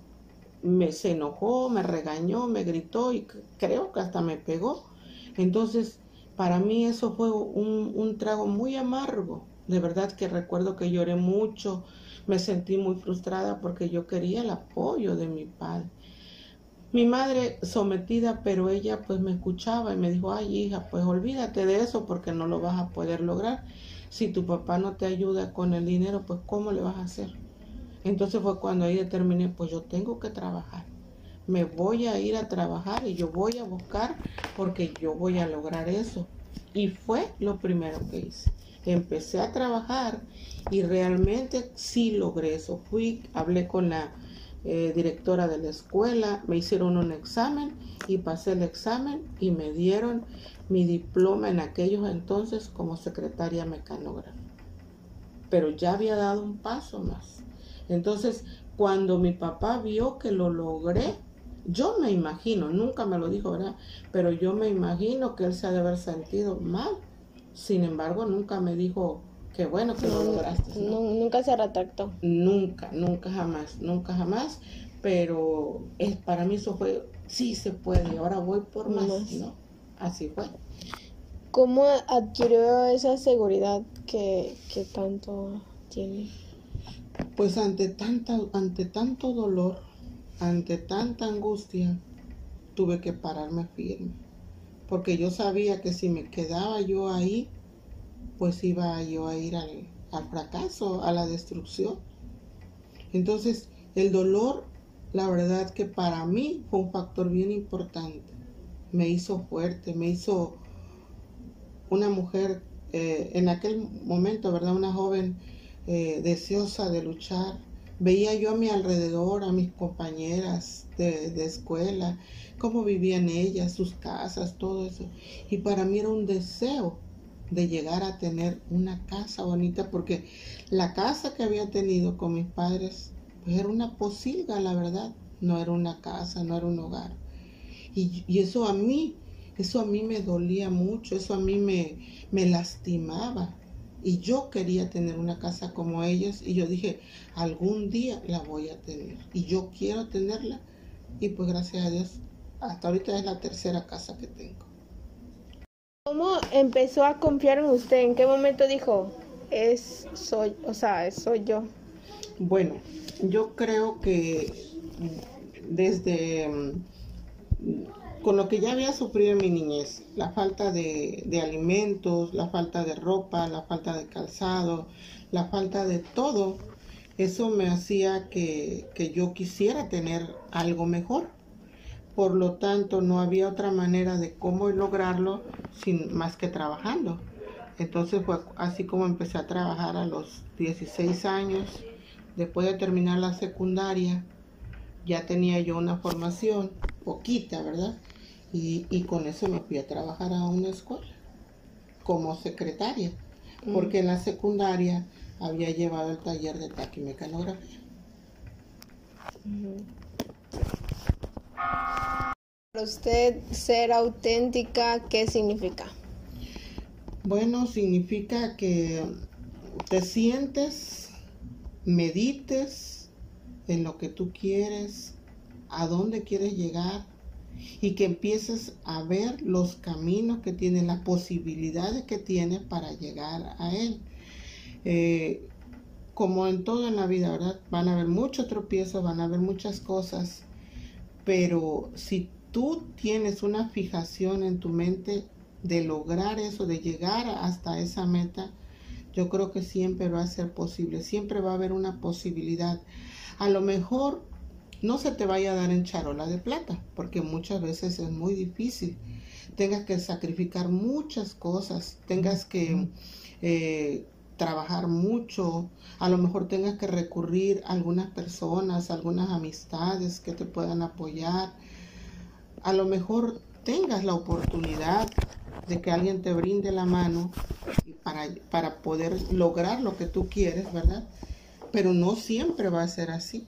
me 0.63 0.91
se 0.91 1.11
enojó, 1.11 1.69
me 1.69 1.83
regañó, 1.83 2.47
me 2.47 2.63
gritó 2.63 3.13
y 3.13 3.27
creo 3.57 3.91
que 3.91 3.99
hasta 4.01 4.21
me 4.21 4.37
pegó. 4.37 4.91
Entonces, 5.35 6.03
para 6.35 6.59
mí 6.59 6.85
eso 6.85 7.15
fue 7.15 7.31
un, 7.31 7.91
un 7.95 8.17
trago 8.17 8.47
muy 8.47 8.75
amargo. 8.75 9.51
De 9.67 9.79
verdad 9.79 10.11
que 10.15 10.27
recuerdo 10.27 10.75
que 10.75 10.91
lloré 10.91 11.15
mucho, 11.15 11.85
me 12.25 12.39
sentí 12.39 12.77
muy 12.77 12.95
frustrada 12.97 13.61
porque 13.61 13.89
yo 13.89 14.07
quería 14.07 14.41
el 14.41 14.49
apoyo 14.49 15.15
de 15.15 15.27
mi 15.27 15.45
padre. 15.45 15.91
Mi 16.91 17.05
madre 17.05 17.59
sometida, 17.61 18.41
pero 18.41 18.69
ella 18.69 19.05
pues 19.05 19.19
me 19.19 19.33
escuchaba 19.33 19.93
y 19.93 19.97
me 19.97 20.09
dijo, 20.11 20.31
ay 20.31 20.55
hija, 20.57 20.87
pues 20.89 21.03
olvídate 21.03 21.65
de 21.65 21.81
eso 21.81 22.05
porque 22.05 22.31
no 22.31 22.47
lo 22.47 22.61
vas 22.61 22.79
a 22.79 22.93
poder 22.93 23.19
lograr. 23.21 23.65
Si 24.09 24.31
tu 24.31 24.45
papá 24.45 24.77
no 24.77 24.95
te 24.95 25.05
ayuda 25.05 25.51
con 25.53 25.73
el 25.73 25.85
dinero, 25.85 26.25
pues 26.25 26.39
¿cómo 26.45 26.71
le 26.71 26.79
vas 26.81 26.95
a 26.97 27.01
hacer? 27.03 27.42
Entonces 28.03 28.41
fue 28.41 28.59
cuando 28.59 28.85
ahí 28.85 28.95
determiné, 28.95 29.49
pues 29.49 29.71
yo 29.71 29.83
tengo 29.83 30.19
que 30.19 30.29
trabajar. 30.29 30.85
Me 31.47 31.63
voy 31.65 32.07
a 32.07 32.19
ir 32.19 32.35
a 32.35 32.47
trabajar 32.47 33.07
y 33.07 33.15
yo 33.15 33.29
voy 33.29 33.57
a 33.57 33.63
buscar 33.63 34.17
porque 34.55 34.93
yo 35.01 35.13
voy 35.13 35.39
a 35.39 35.47
lograr 35.47 35.89
eso. 35.89 36.27
Y 36.73 36.89
fue 36.89 37.33
lo 37.39 37.59
primero 37.59 37.99
que 38.09 38.19
hice. 38.19 38.51
Empecé 38.85 39.39
a 39.39 39.51
trabajar 39.51 40.21
y 40.69 40.83
realmente 40.83 41.71
sí 41.75 42.11
logré 42.11 42.55
eso. 42.55 42.79
Fui, 42.89 43.23
hablé 43.33 43.67
con 43.67 43.89
la 43.89 44.13
eh, 44.65 44.93
directora 44.95 45.47
de 45.47 45.57
la 45.57 45.69
escuela, 45.69 46.43
me 46.47 46.57
hicieron 46.57 46.97
un 46.97 47.11
examen 47.11 47.77
y 48.07 48.19
pasé 48.19 48.53
el 48.53 48.63
examen 48.63 49.27
y 49.39 49.51
me 49.51 49.71
dieron 49.71 50.25
mi 50.69 50.85
diploma 50.85 51.49
en 51.49 51.59
aquellos 51.59 52.09
entonces 52.09 52.69
como 52.69 52.97
secretaria 52.97 53.65
mecanógrafa. 53.65 54.37
Pero 55.49 55.69
ya 55.69 55.93
había 55.93 56.15
dado 56.15 56.43
un 56.43 56.57
paso 56.57 56.99
más. 56.99 57.43
Entonces, 57.95 58.45
cuando 58.77 59.19
mi 59.19 59.31
papá 59.31 59.79
vio 59.79 60.17
que 60.17 60.31
lo 60.31 60.49
logré, 60.49 61.15
yo 61.65 61.97
me 61.99 62.11
imagino, 62.11 62.69
nunca 62.69 63.05
me 63.05 63.17
lo 63.17 63.29
dijo, 63.29 63.51
¿verdad? 63.51 63.75
Pero 64.11 64.31
yo 64.31 64.53
me 64.53 64.67
imagino 64.67 65.35
que 65.35 65.45
él 65.45 65.53
se 65.53 65.67
ha 65.67 65.71
de 65.71 65.79
haber 65.79 65.97
sentido 65.97 66.59
mal. 66.59 66.89
Sin 67.53 67.83
embargo, 67.83 68.25
nunca 68.25 68.59
me 68.59 68.75
dijo 68.75 69.21
que 69.55 69.65
bueno 69.65 69.95
que 69.95 70.07
lo 70.07 70.23
lograste. 70.23 70.79
nunca 70.79 71.43
se 71.43 71.55
retractó. 71.55 72.11
Nunca, 72.21 72.89
nunca 72.91 73.31
jamás, 73.31 73.79
nunca 73.79 74.13
jamás. 74.13 74.59
Pero 75.01 75.81
es, 75.99 76.15
para 76.15 76.45
mí 76.45 76.55
eso 76.55 76.75
fue, 76.75 77.07
sí 77.27 77.55
se 77.55 77.71
puede, 77.71 78.17
ahora 78.17 78.39
voy 78.39 78.61
por 78.61 78.89
más, 78.89 79.07
¿no? 79.33 79.53
así 79.99 80.29
fue. 80.29 80.45
¿Cómo 81.51 81.85
adquirió 82.07 82.85
esa 82.85 83.17
seguridad 83.17 83.83
que, 84.07 84.57
que 84.73 84.85
tanto 84.85 85.61
tiene? 85.89 86.31
Pues 87.35 87.57
ante, 87.57 87.89
tanta, 87.89 88.39
ante 88.53 88.85
tanto 88.85 89.33
dolor, 89.33 89.79
ante 90.39 90.77
tanta 90.77 91.25
angustia, 91.25 91.99
tuve 92.75 93.01
que 93.01 93.13
pararme 93.13 93.67
firme. 93.75 94.11
Porque 94.87 95.17
yo 95.17 95.31
sabía 95.31 95.81
que 95.81 95.93
si 95.93 96.09
me 96.09 96.29
quedaba 96.29 96.81
yo 96.81 97.11
ahí, 97.11 97.49
pues 98.37 98.63
iba 98.63 99.01
yo 99.03 99.27
a 99.27 99.37
ir 99.37 99.55
al, 99.55 99.87
al 100.11 100.29
fracaso, 100.29 101.03
a 101.03 101.11
la 101.11 101.25
destrucción. 101.25 101.99
Entonces, 103.13 103.69
el 103.95 104.11
dolor, 104.11 104.65
la 105.13 105.29
verdad 105.29 105.71
que 105.71 105.85
para 105.85 106.25
mí 106.25 106.63
fue 106.69 106.79
un 106.79 106.91
factor 106.91 107.29
bien 107.29 107.51
importante. 107.51 108.33
Me 108.91 109.07
hizo 109.07 109.45
fuerte, 109.49 109.93
me 109.93 110.09
hizo 110.09 110.55
una 111.89 112.09
mujer 112.09 112.63
eh, 112.91 113.31
en 113.33 113.49
aquel 113.49 113.87
momento, 114.05 114.51
¿verdad? 114.51 114.75
Una 114.75 114.91
joven 114.91 115.37
eh, 115.85 116.21
deseosa 116.23 116.89
de 116.89 117.03
luchar. 117.03 117.61
Veía 117.99 118.33
yo 118.35 118.51
a 118.51 118.55
mi 118.55 118.69
alrededor, 118.69 119.43
a 119.43 119.51
mis 119.51 119.73
compañeras 119.73 120.89
de, 120.97 121.31
de 121.31 121.45
escuela, 121.45 122.19
cómo 122.57 122.83
vivían 122.83 123.29
ellas, 123.29 123.73
sus 123.73 123.95
casas, 123.95 124.57
todo 124.57 124.87
eso. 124.87 125.11
Y 125.49 125.59
para 125.59 125.85
mí 125.85 125.99
era 125.99 126.09
un 126.09 126.25
deseo 126.25 127.03
de 127.49 127.67
llegar 127.67 128.03
a 128.03 128.17
tener 128.19 128.63
una 128.69 129.05
casa 129.05 129.43
bonita, 129.43 129.89
porque 129.91 130.29
la 130.69 130.93
casa 130.93 131.33
que 131.35 131.43
había 131.43 131.69
tenido 131.69 132.17
con 132.17 132.33
mis 132.33 132.51
padres, 132.51 133.15
pues 133.43 133.57
era 133.57 133.69
una 133.69 133.97
posilga, 133.97 134.59
la 134.59 134.73
verdad, 134.73 135.15
no 135.39 135.59
era 135.61 135.71
una 135.71 136.01
casa, 136.01 136.43
no 136.43 136.57
era 136.57 136.65
un 136.65 136.79
hogar. 136.79 137.17
Y, 137.93 138.25
y 138.27 138.39
eso 138.39 138.65
a 138.67 138.73
mí, 138.73 139.23
eso 139.57 139.79
a 139.81 139.85
mí 139.85 140.03
me 140.03 140.21
dolía 140.21 140.69
mucho, 140.69 141.15
eso 141.15 141.33
a 141.33 141.39
mí 141.39 141.57
me, 141.59 141.99
me 142.31 142.45
lastimaba. 142.47 143.62
Y 144.03 144.19
yo 144.19 144.49
quería 144.49 144.89
tener 144.89 145.17
una 145.17 145.39
casa 145.39 145.73
como 145.73 146.03
ellos 146.03 146.41
y 146.41 146.53
yo 146.53 146.67
dije, 146.67 146.99
algún 147.35 147.89
día 147.89 148.21
la 148.27 148.39
voy 148.39 148.69
a 148.69 148.77
tener. 148.81 149.17
Y 149.33 149.45
yo 149.45 149.71
quiero 149.77 150.07
tenerla. 150.07 150.59
Y 151.19 151.29
pues 151.29 151.47
gracias 151.47 151.85
a 151.85 151.89
Dios, 151.89 152.19
hasta 152.59 152.87
ahorita 152.89 153.17
es 153.17 153.23
la 153.23 153.39
tercera 153.39 153.87
casa 153.87 154.17
que 154.17 154.27
tengo. 154.27 154.65
¿Cómo 156.05 156.35
empezó 156.51 157.05
a 157.05 157.19
confiar 157.19 157.59
en 157.59 157.65
usted? 157.65 158.01
¿En 158.01 158.15
qué 158.15 158.27
momento 158.27 158.67
dijo, 158.67 159.09
es, 159.51 160.07
soy, 160.13 160.53
o 160.65 160.73
sea, 160.73 161.09
soy 161.11 161.45
yo? 161.45 161.63
Bueno, 162.39 162.75
yo 163.21 163.55
creo 163.55 164.01
que 164.01 164.53
desde 165.69 166.49
con 168.23 168.37
lo 168.37 168.47
que 168.47 168.59
ya 168.59 168.71
había 168.71 168.93
sufrido 168.93 169.33
en 169.33 169.37
mi 169.37 169.49
niñez, 169.49 170.03
la 170.15 170.29
falta 170.31 170.71
de, 170.71 171.23
de, 171.25 171.41
alimentos, 171.41 172.33
la 172.33 172.47
falta 172.47 172.83
de 172.83 172.95
ropa, 172.95 173.47
la 173.47 173.63
falta 173.63 173.95
de 173.95 174.07
calzado, 174.07 174.87
la 175.31 175.45
falta 175.45 175.85
de 175.85 175.99
todo, 175.99 176.57
eso 177.17 177.49
me 177.49 177.67
hacía 177.67 178.29
que, 178.29 178.89
que 178.95 179.11
yo 179.11 179.33
quisiera 179.33 179.89
tener 179.89 180.35
algo 180.51 180.85
mejor. 180.85 181.29
Por 182.15 182.33
lo 182.33 182.53
tanto, 182.53 183.01
no 183.01 183.19
había 183.19 183.49
otra 183.49 183.71
manera 183.71 184.17
de 184.17 184.33
cómo 184.33 184.69
lograrlo 184.69 185.43
sin 185.83 186.15
más 186.15 186.37
que 186.37 186.47
trabajando. 186.47 187.19
Entonces 187.77 188.23
fue 188.25 188.39
así 188.55 188.85
como 188.85 189.05
empecé 189.05 189.37
a 189.37 189.47
trabajar 189.47 189.97
a 189.97 190.05
los 190.05 190.43
16 190.57 191.25
años. 191.25 191.83
Después 192.35 192.67
de 192.67 192.75
terminar 192.75 193.19
la 193.19 193.33
secundaria, 193.33 194.23
ya 195.05 195.25
tenía 195.25 195.59
yo 195.59 195.77
una 195.77 195.97
formación, 195.97 196.71
poquita, 197.03 197.61
¿verdad? 197.61 197.97
Y, 198.53 198.85
y 198.89 199.03
con 199.03 199.27
eso 199.27 199.47
me 199.47 199.59
fui 199.59 199.79
a 199.79 199.87
trabajar 199.87 200.31
a 200.31 200.45
una 200.45 200.69
escuela 200.69 201.03
como 202.03 202.35
secretaria, 202.35 203.11
porque 203.73 203.99
en 203.99 204.07
la 204.07 204.19
secundaria 204.19 205.05
había 205.39 205.71
llevado 205.71 206.11
el 206.11 206.17
taller 206.17 206.57
de 206.59 206.69
taquimecanografía. 206.69 207.79
Para 211.55 212.85
usted 212.85 213.41
ser 213.51 213.91
auténtica, 213.91 214.99
¿qué 215.09 215.27
significa? 215.27 215.85
Bueno, 217.23 217.67
significa 217.67 218.57
que 218.57 219.03
te 219.89 220.01
sientes, 220.01 221.09
medites 221.85 223.09
en 223.67 223.83
lo 223.83 223.97
que 223.97 224.09
tú 224.09 224.31
quieres, 224.33 225.13
a 225.69 225.87
dónde 225.87 226.23
quieres 226.23 226.57
llegar 226.57 227.12
y 227.81 227.91
que 227.91 228.05
empieces 228.05 228.73
a 228.83 229.03
ver 229.03 229.41
los 229.41 229.75
caminos 229.75 230.39
que 230.39 230.53
tiene, 230.53 230.83
las 230.83 231.01
posibilidades 231.01 232.03
que 232.03 232.17
tiene 232.17 232.59
para 232.59 232.93
llegar 232.93 233.55
a 233.57 233.75
él. 233.75 233.99
Eh, 234.85 235.47
como 236.13 236.47
en 236.47 236.63
todo 236.63 236.87
en 236.87 236.95
la 236.95 237.07
vida, 237.07 237.31
¿verdad? 237.31 237.59
Van 237.71 237.87
a 237.87 237.93
haber 237.93 238.07
muchos 238.07 238.47
tropiezos, 238.47 239.03
van 239.03 239.19
a 239.19 239.25
haber 239.25 239.39
muchas 239.39 239.79
cosas, 239.79 240.43
pero 241.25 241.89
si 241.95 242.29
tú 242.51 242.83
tienes 243.01 243.41
una 243.41 243.69
fijación 243.69 244.43
en 244.43 244.59
tu 244.59 244.69
mente 244.69 245.23
de 245.63 245.83
lograr 245.83 246.39
eso, 246.39 246.67
de 246.67 246.79
llegar 246.79 247.27
hasta 247.27 247.79
esa 247.79 248.05
meta, 248.05 248.51
yo 249.13 249.29
creo 249.29 249.51
que 249.51 249.63
siempre 249.63 250.09
va 250.09 250.21
a 250.21 250.27
ser 250.27 250.53
posible, 250.53 251.01
siempre 251.01 251.41
va 251.41 251.51
a 251.51 251.55
haber 251.55 251.71
una 251.71 251.99
posibilidad. 251.99 252.81
A 253.39 253.49
lo 253.49 253.61
mejor 253.61 254.23
no 254.83 254.97
se 254.97 255.11
te 255.11 255.25
vaya 255.25 255.53
a 255.53 255.55
dar 255.55 255.71
en 255.71 255.85
charola 255.85 256.27
de 256.27 256.37
plata, 256.37 256.77
porque 256.93 257.21
muchas 257.21 257.61
veces 257.61 257.99
es 257.99 258.11
muy 258.11 258.33
difícil. 258.35 258.97
Tengas 259.55 259.85
que 259.85 259.97
sacrificar 259.97 260.67
muchas 260.67 261.33
cosas, 261.33 261.97
tengas 262.05 262.43
que 262.43 262.89
eh, 263.41 264.05
trabajar 264.35 264.87
mucho, 264.87 265.69
a 265.99 266.09
lo 266.09 266.17
mejor 266.17 266.49
tengas 266.49 266.77
que 266.77 266.87
recurrir 266.87 267.63
a 267.65 267.71
algunas 267.71 268.09
personas, 268.09 268.91
algunas 268.91 269.29
amistades 269.29 270.19
que 270.19 270.33
te 270.33 270.43
puedan 270.43 270.81
apoyar, 270.81 271.53
a 272.61 272.73
lo 272.73 272.85
mejor 272.85 273.39
tengas 273.63 274.03
la 274.03 274.15
oportunidad 274.15 275.09
de 275.65 275.79
que 275.79 275.91
alguien 275.91 276.21
te 276.21 276.33
brinde 276.33 276.73
la 276.73 276.83
mano 276.83 277.31
para, 278.03 278.27
para 278.51 278.81
poder 278.81 279.31
lograr 279.31 279.79
lo 279.79 279.95
que 279.95 280.07
tú 280.07 280.27
quieres, 280.27 280.73
¿verdad? 280.73 281.07
Pero 281.71 281.93
no 281.93 282.17
siempre 282.17 282.67
va 282.67 282.83
a 282.83 282.87
ser 282.89 283.09
así 283.09 283.47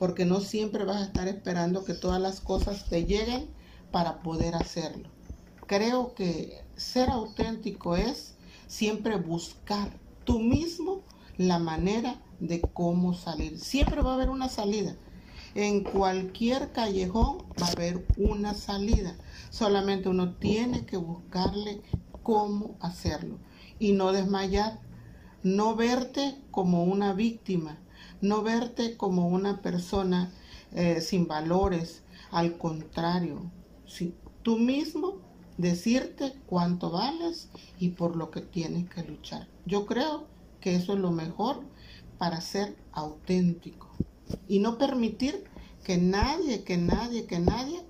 porque 0.00 0.24
no 0.24 0.40
siempre 0.40 0.86
vas 0.86 0.96
a 0.96 1.04
estar 1.04 1.28
esperando 1.28 1.84
que 1.84 1.92
todas 1.92 2.18
las 2.18 2.40
cosas 2.40 2.86
te 2.88 3.04
lleguen 3.04 3.50
para 3.92 4.22
poder 4.22 4.54
hacerlo. 4.54 5.10
Creo 5.66 6.14
que 6.14 6.64
ser 6.74 7.10
auténtico 7.10 7.96
es 7.96 8.34
siempre 8.66 9.16
buscar 9.16 9.90
tú 10.24 10.40
mismo 10.40 11.02
la 11.36 11.58
manera 11.58 12.18
de 12.38 12.62
cómo 12.62 13.12
salir. 13.12 13.58
Siempre 13.58 14.00
va 14.00 14.12
a 14.12 14.14
haber 14.14 14.30
una 14.30 14.48
salida. 14.48 14.96
En 15.54 15.84
cualquier 15.84 16.72
callejón 16.72 17.44
va 17.62 17.66
a 17.66 17.72
haber 17.72 18.06
una 18.16 18.54
salida. 18.54 19.18
Solamente 19.50 20.08
uno 20.08 20.32
tiene 20.36 20.86
que 20.86 20.96
buscarle 20.96 21.82
cómo 22.22 22.74
hacerlo 22.80 23.36
y 23.78 23.92
no 23.92 24.12
desmayar, 24.12 24.80
no 25.42 25.76
verte 25.76 26.38
como 26.50 26.84
una 26.84 27.12
víctima, 27.12 27.76
no 28.20 28.42
verte 28.42 28.96
como 28.96 29.28
una 29.28 29.62
persona 29.62 30.32
eh, 30.72 31.00
sin 31.00 31.26
valores, 31.26 32.02
al 32.30 32.58
contrario, 32.58 33.50
si 33.86 34.14
tú 34.42 34.56
mismo 34.56 35.18
decirte 35.58 36.32
cuánto 36.46 36.90
vales 36.90 37.50
y 37.78 37.90
por 37.90 38.16
lo 38.16 38.30
que 38.30 38.40
tienes 38.40 38.88
que 38.88 39.02
luchar. 39.02 39.48
Yo 39.66 39.84
creo 39.84 40.26
que 40.60 40.74
eso 40.74 40.94
es 40.94 40.98
lo 41.00 41.10
mejor 41.10 41.60
para 42.18 42.40
ser 42.40 42.76
auténtico 42.92 43.88
y 44.48 44.60
no 44.60 44.78
permitir 44.78 45.44
que 45.84 45.96
nadie, 45.98 46.62
que 46.64 46.76
nadie, 46.76 47.26
que 47.26 47.40
nadie 47.40 47.82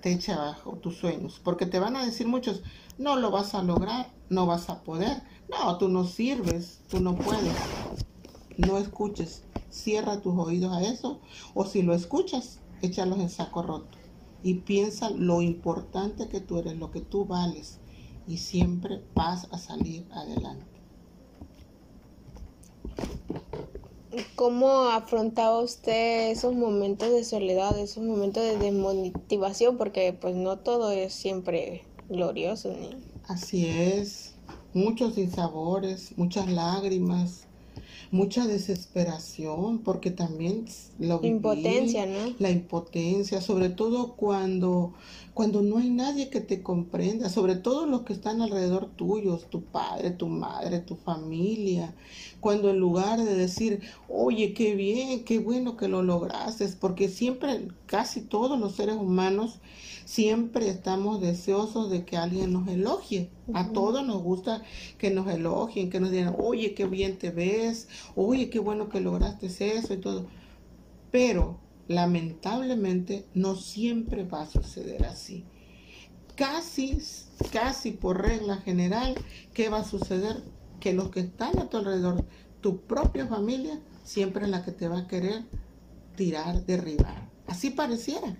te 0.00 0.12
eche 0.12 0.32
abajo 0.32 0.76
tus 0.76 0.98
sueños, 0.98 1.40
porque 1.42 1.66
te 1.66 1.78
van 1.78 1.96
a 1.96 2.04
decir 2.04 2.26
muchos, 2.26 2.62
no 2.98 3.16
lo 3.16 3.30
vas 3.30 3.54
a 3.54 3.62
lograr, 3.62 4.12
no 4.28 4.46
vas 4.46 4.70
a 4.70 4.82
poder, 4.82 5.22
no, 5.48 5.78
tú 5.78 5.88
no 5.88 6.04
sirves, 6.04 6.80
tú 6.88 7.00
no 7.00 7.14
puedes. 7.16 7.54
No 8.56 8.78
escuches 8.78 9.48
cierra 9.68 10.20
tus 10.22 10.34
oídos 10.38 10.72
a 10.72 10.82
eso 10.82 11.22
o 11.54 11.64
si 11.66 11.82
lo 11.82 11.94
escuchas, 11.94 12.64
échalos 12.80 13.18
en 13.20 13.30
saco 13.30 13.62
roto 13.62 13.98
y 14.42 14.62
piensa 14.62 15.10
lo 15.10 15.42
importante 15.42 16.28
que 16.28 16.40
tú 16.40 16.58
eres, 16.58 16.76
lo 16.78 16.90
que 16.90 17.00
tú 17.02 17.26
vales 17.26 17.82
y 18.26 18.38
siempre 18.38 19.08
vas 19.14 19.48
a 19.52 19.58
salir 19.58 20.08
adelante. 20.12 20.80
¿Cómo 24.34 24.88
afrontaba 24.88 25.60
usted 25.60 26.30
esos 26.30 26.54
momentos 26.54 27.12
de 27.12 27.22
soledad, 27.24 27.78
esos 27.78 28.02
momentos 28.02 28.42
de 28.42 28.56
desmotivación? 28.58 29.76
Porque 29.76 30.12
pues 30.12 30.34
no 30.34 30.60
todo 30.60 30.90
es 30.90 31.14
siempre 31.14 31.92
glorioso. 32.08 32.74
Así 33.22 33.66
es, 33.66 34.40
muchos 34.72 35.14
sinsabores, 35.14 36.16
muchas 36.18 36.48
lágrimas, 36.50 37.49
mucha 38.10 38.46
desesperación, 38.46 39.78
porque 39.78 40.10
también 40.10 40.64
lo 40.98 41.20
impotencia, 41.22 42.06
¿no? 42.06 42.34
La 42.38 42.50
impotencia, 42.50 43.40
sobre 43.40 43.68
todo 43.68 44.14
cuando 44.16 44.94
cuando 45.34 45.62
no 45.62 45.78
hay 45.78 45.90
nadie 45.90 46.28
que 46.28 46.40
te 46.40 46.62
comprenda, 46.62 47.28
sobre 47.28 47.54
todo 47.54 47.86
los 47.86 48.02
que 48.02 48.12
están 48.12 48.42
alrededor 48.42 48.90
tuyos, 48.96 49.48
tu 49.48 49.62
padre, 49.62 50.10
tu 50.10 50.28
madre, 50.28 50.80
tu 50.80 50.96
familia, 50.96 51.94
cuando 52.40 52.70
en 52.70 52.78
lugar 52.78 53.20
de 53.20 53.34
decir, 53.34 53.80
oye, 54.08 54.54
qué 54.54 54.74
bien, 54.74 55.24
qué 55.24 55.38
bueno 55.38 55.76
que 55.76 55.88
lo 55.88 56.02
lograste, 56.02 56.68
porque 56.80 57.08
siempre, 57.08 57.68
casi 57.86 58.22
todos 58.22 58.58
los 58.58 58.74
seres 58.74 58.96
humanos, 58.96 59.60
siempre 60.04 60.68
estamos 60.68 61.20
deseosos 61.20 61.90
de 61.90 62.04
que 62.04 62.16
alguien 62.16 62.52
nos 62.52 62.66
elogie. 62.68 63.30
A 63.52 63.72
todos 63.72 64.06
nos 64.06 64.22
gusta 64.22 64.62
que 64.98 65.10
nos 65.10 65.28
elogien, 65.28 65.90
que 65.90 66.00
nos 66.00 66.10
digan, 66.10 66.34
oye, 66.38 66.74
qué 66.74 66.86
bien 66.86 67.18
te 67.18 67.30
ves, 67.30 67.88
oye, 68.16 68.50
qué 68.50 68.58
bueno 68.58 68.88
que 68.88 69.00
lograste 69.00 69.46
eso 69.46 69.94
y 69.94 69.98
todo. 69.98 70.26
Pero 71.10 71.58
lamentablemente 71.90 73.26
no 73.34 73.56
siempre 73.56 74.22
va 74.22 74.42
a 74.42 74.46
suceder 74.46 75.04
así. 75.06 75.44
Casi, 76.36 77.02
casi 77.52 77.90
por 77.90 78.22
regla 78.22 78.58
general, 78.58 79.16
¿qué 79.54 79.68
va 79.68 79.78
a 79.78 79.84
suceder? 79.84 80.40
Que 80.78 80.92
los 80.92 81.10
que 81.10 81.18
están 81.18 81.58
a 81.58 81.68
tu 81.68 81.78
alrededor, 81.78 82.24
tu 82.60 82.82
propia 82.82 83.26
familia, 83.26 83.80
siempre 84.04 84.44
es 84.44 84.50
la 84.50 84.64
que 84.64 84.70
te 84.70 84.86
va 84.86 84.98
a 84.98 85.08
querer 85.08 85.42
tirar, 86.14 86.64
derribar. 86.64 87.28
Así 87.48 87.70
pareciera. 87.70 88.36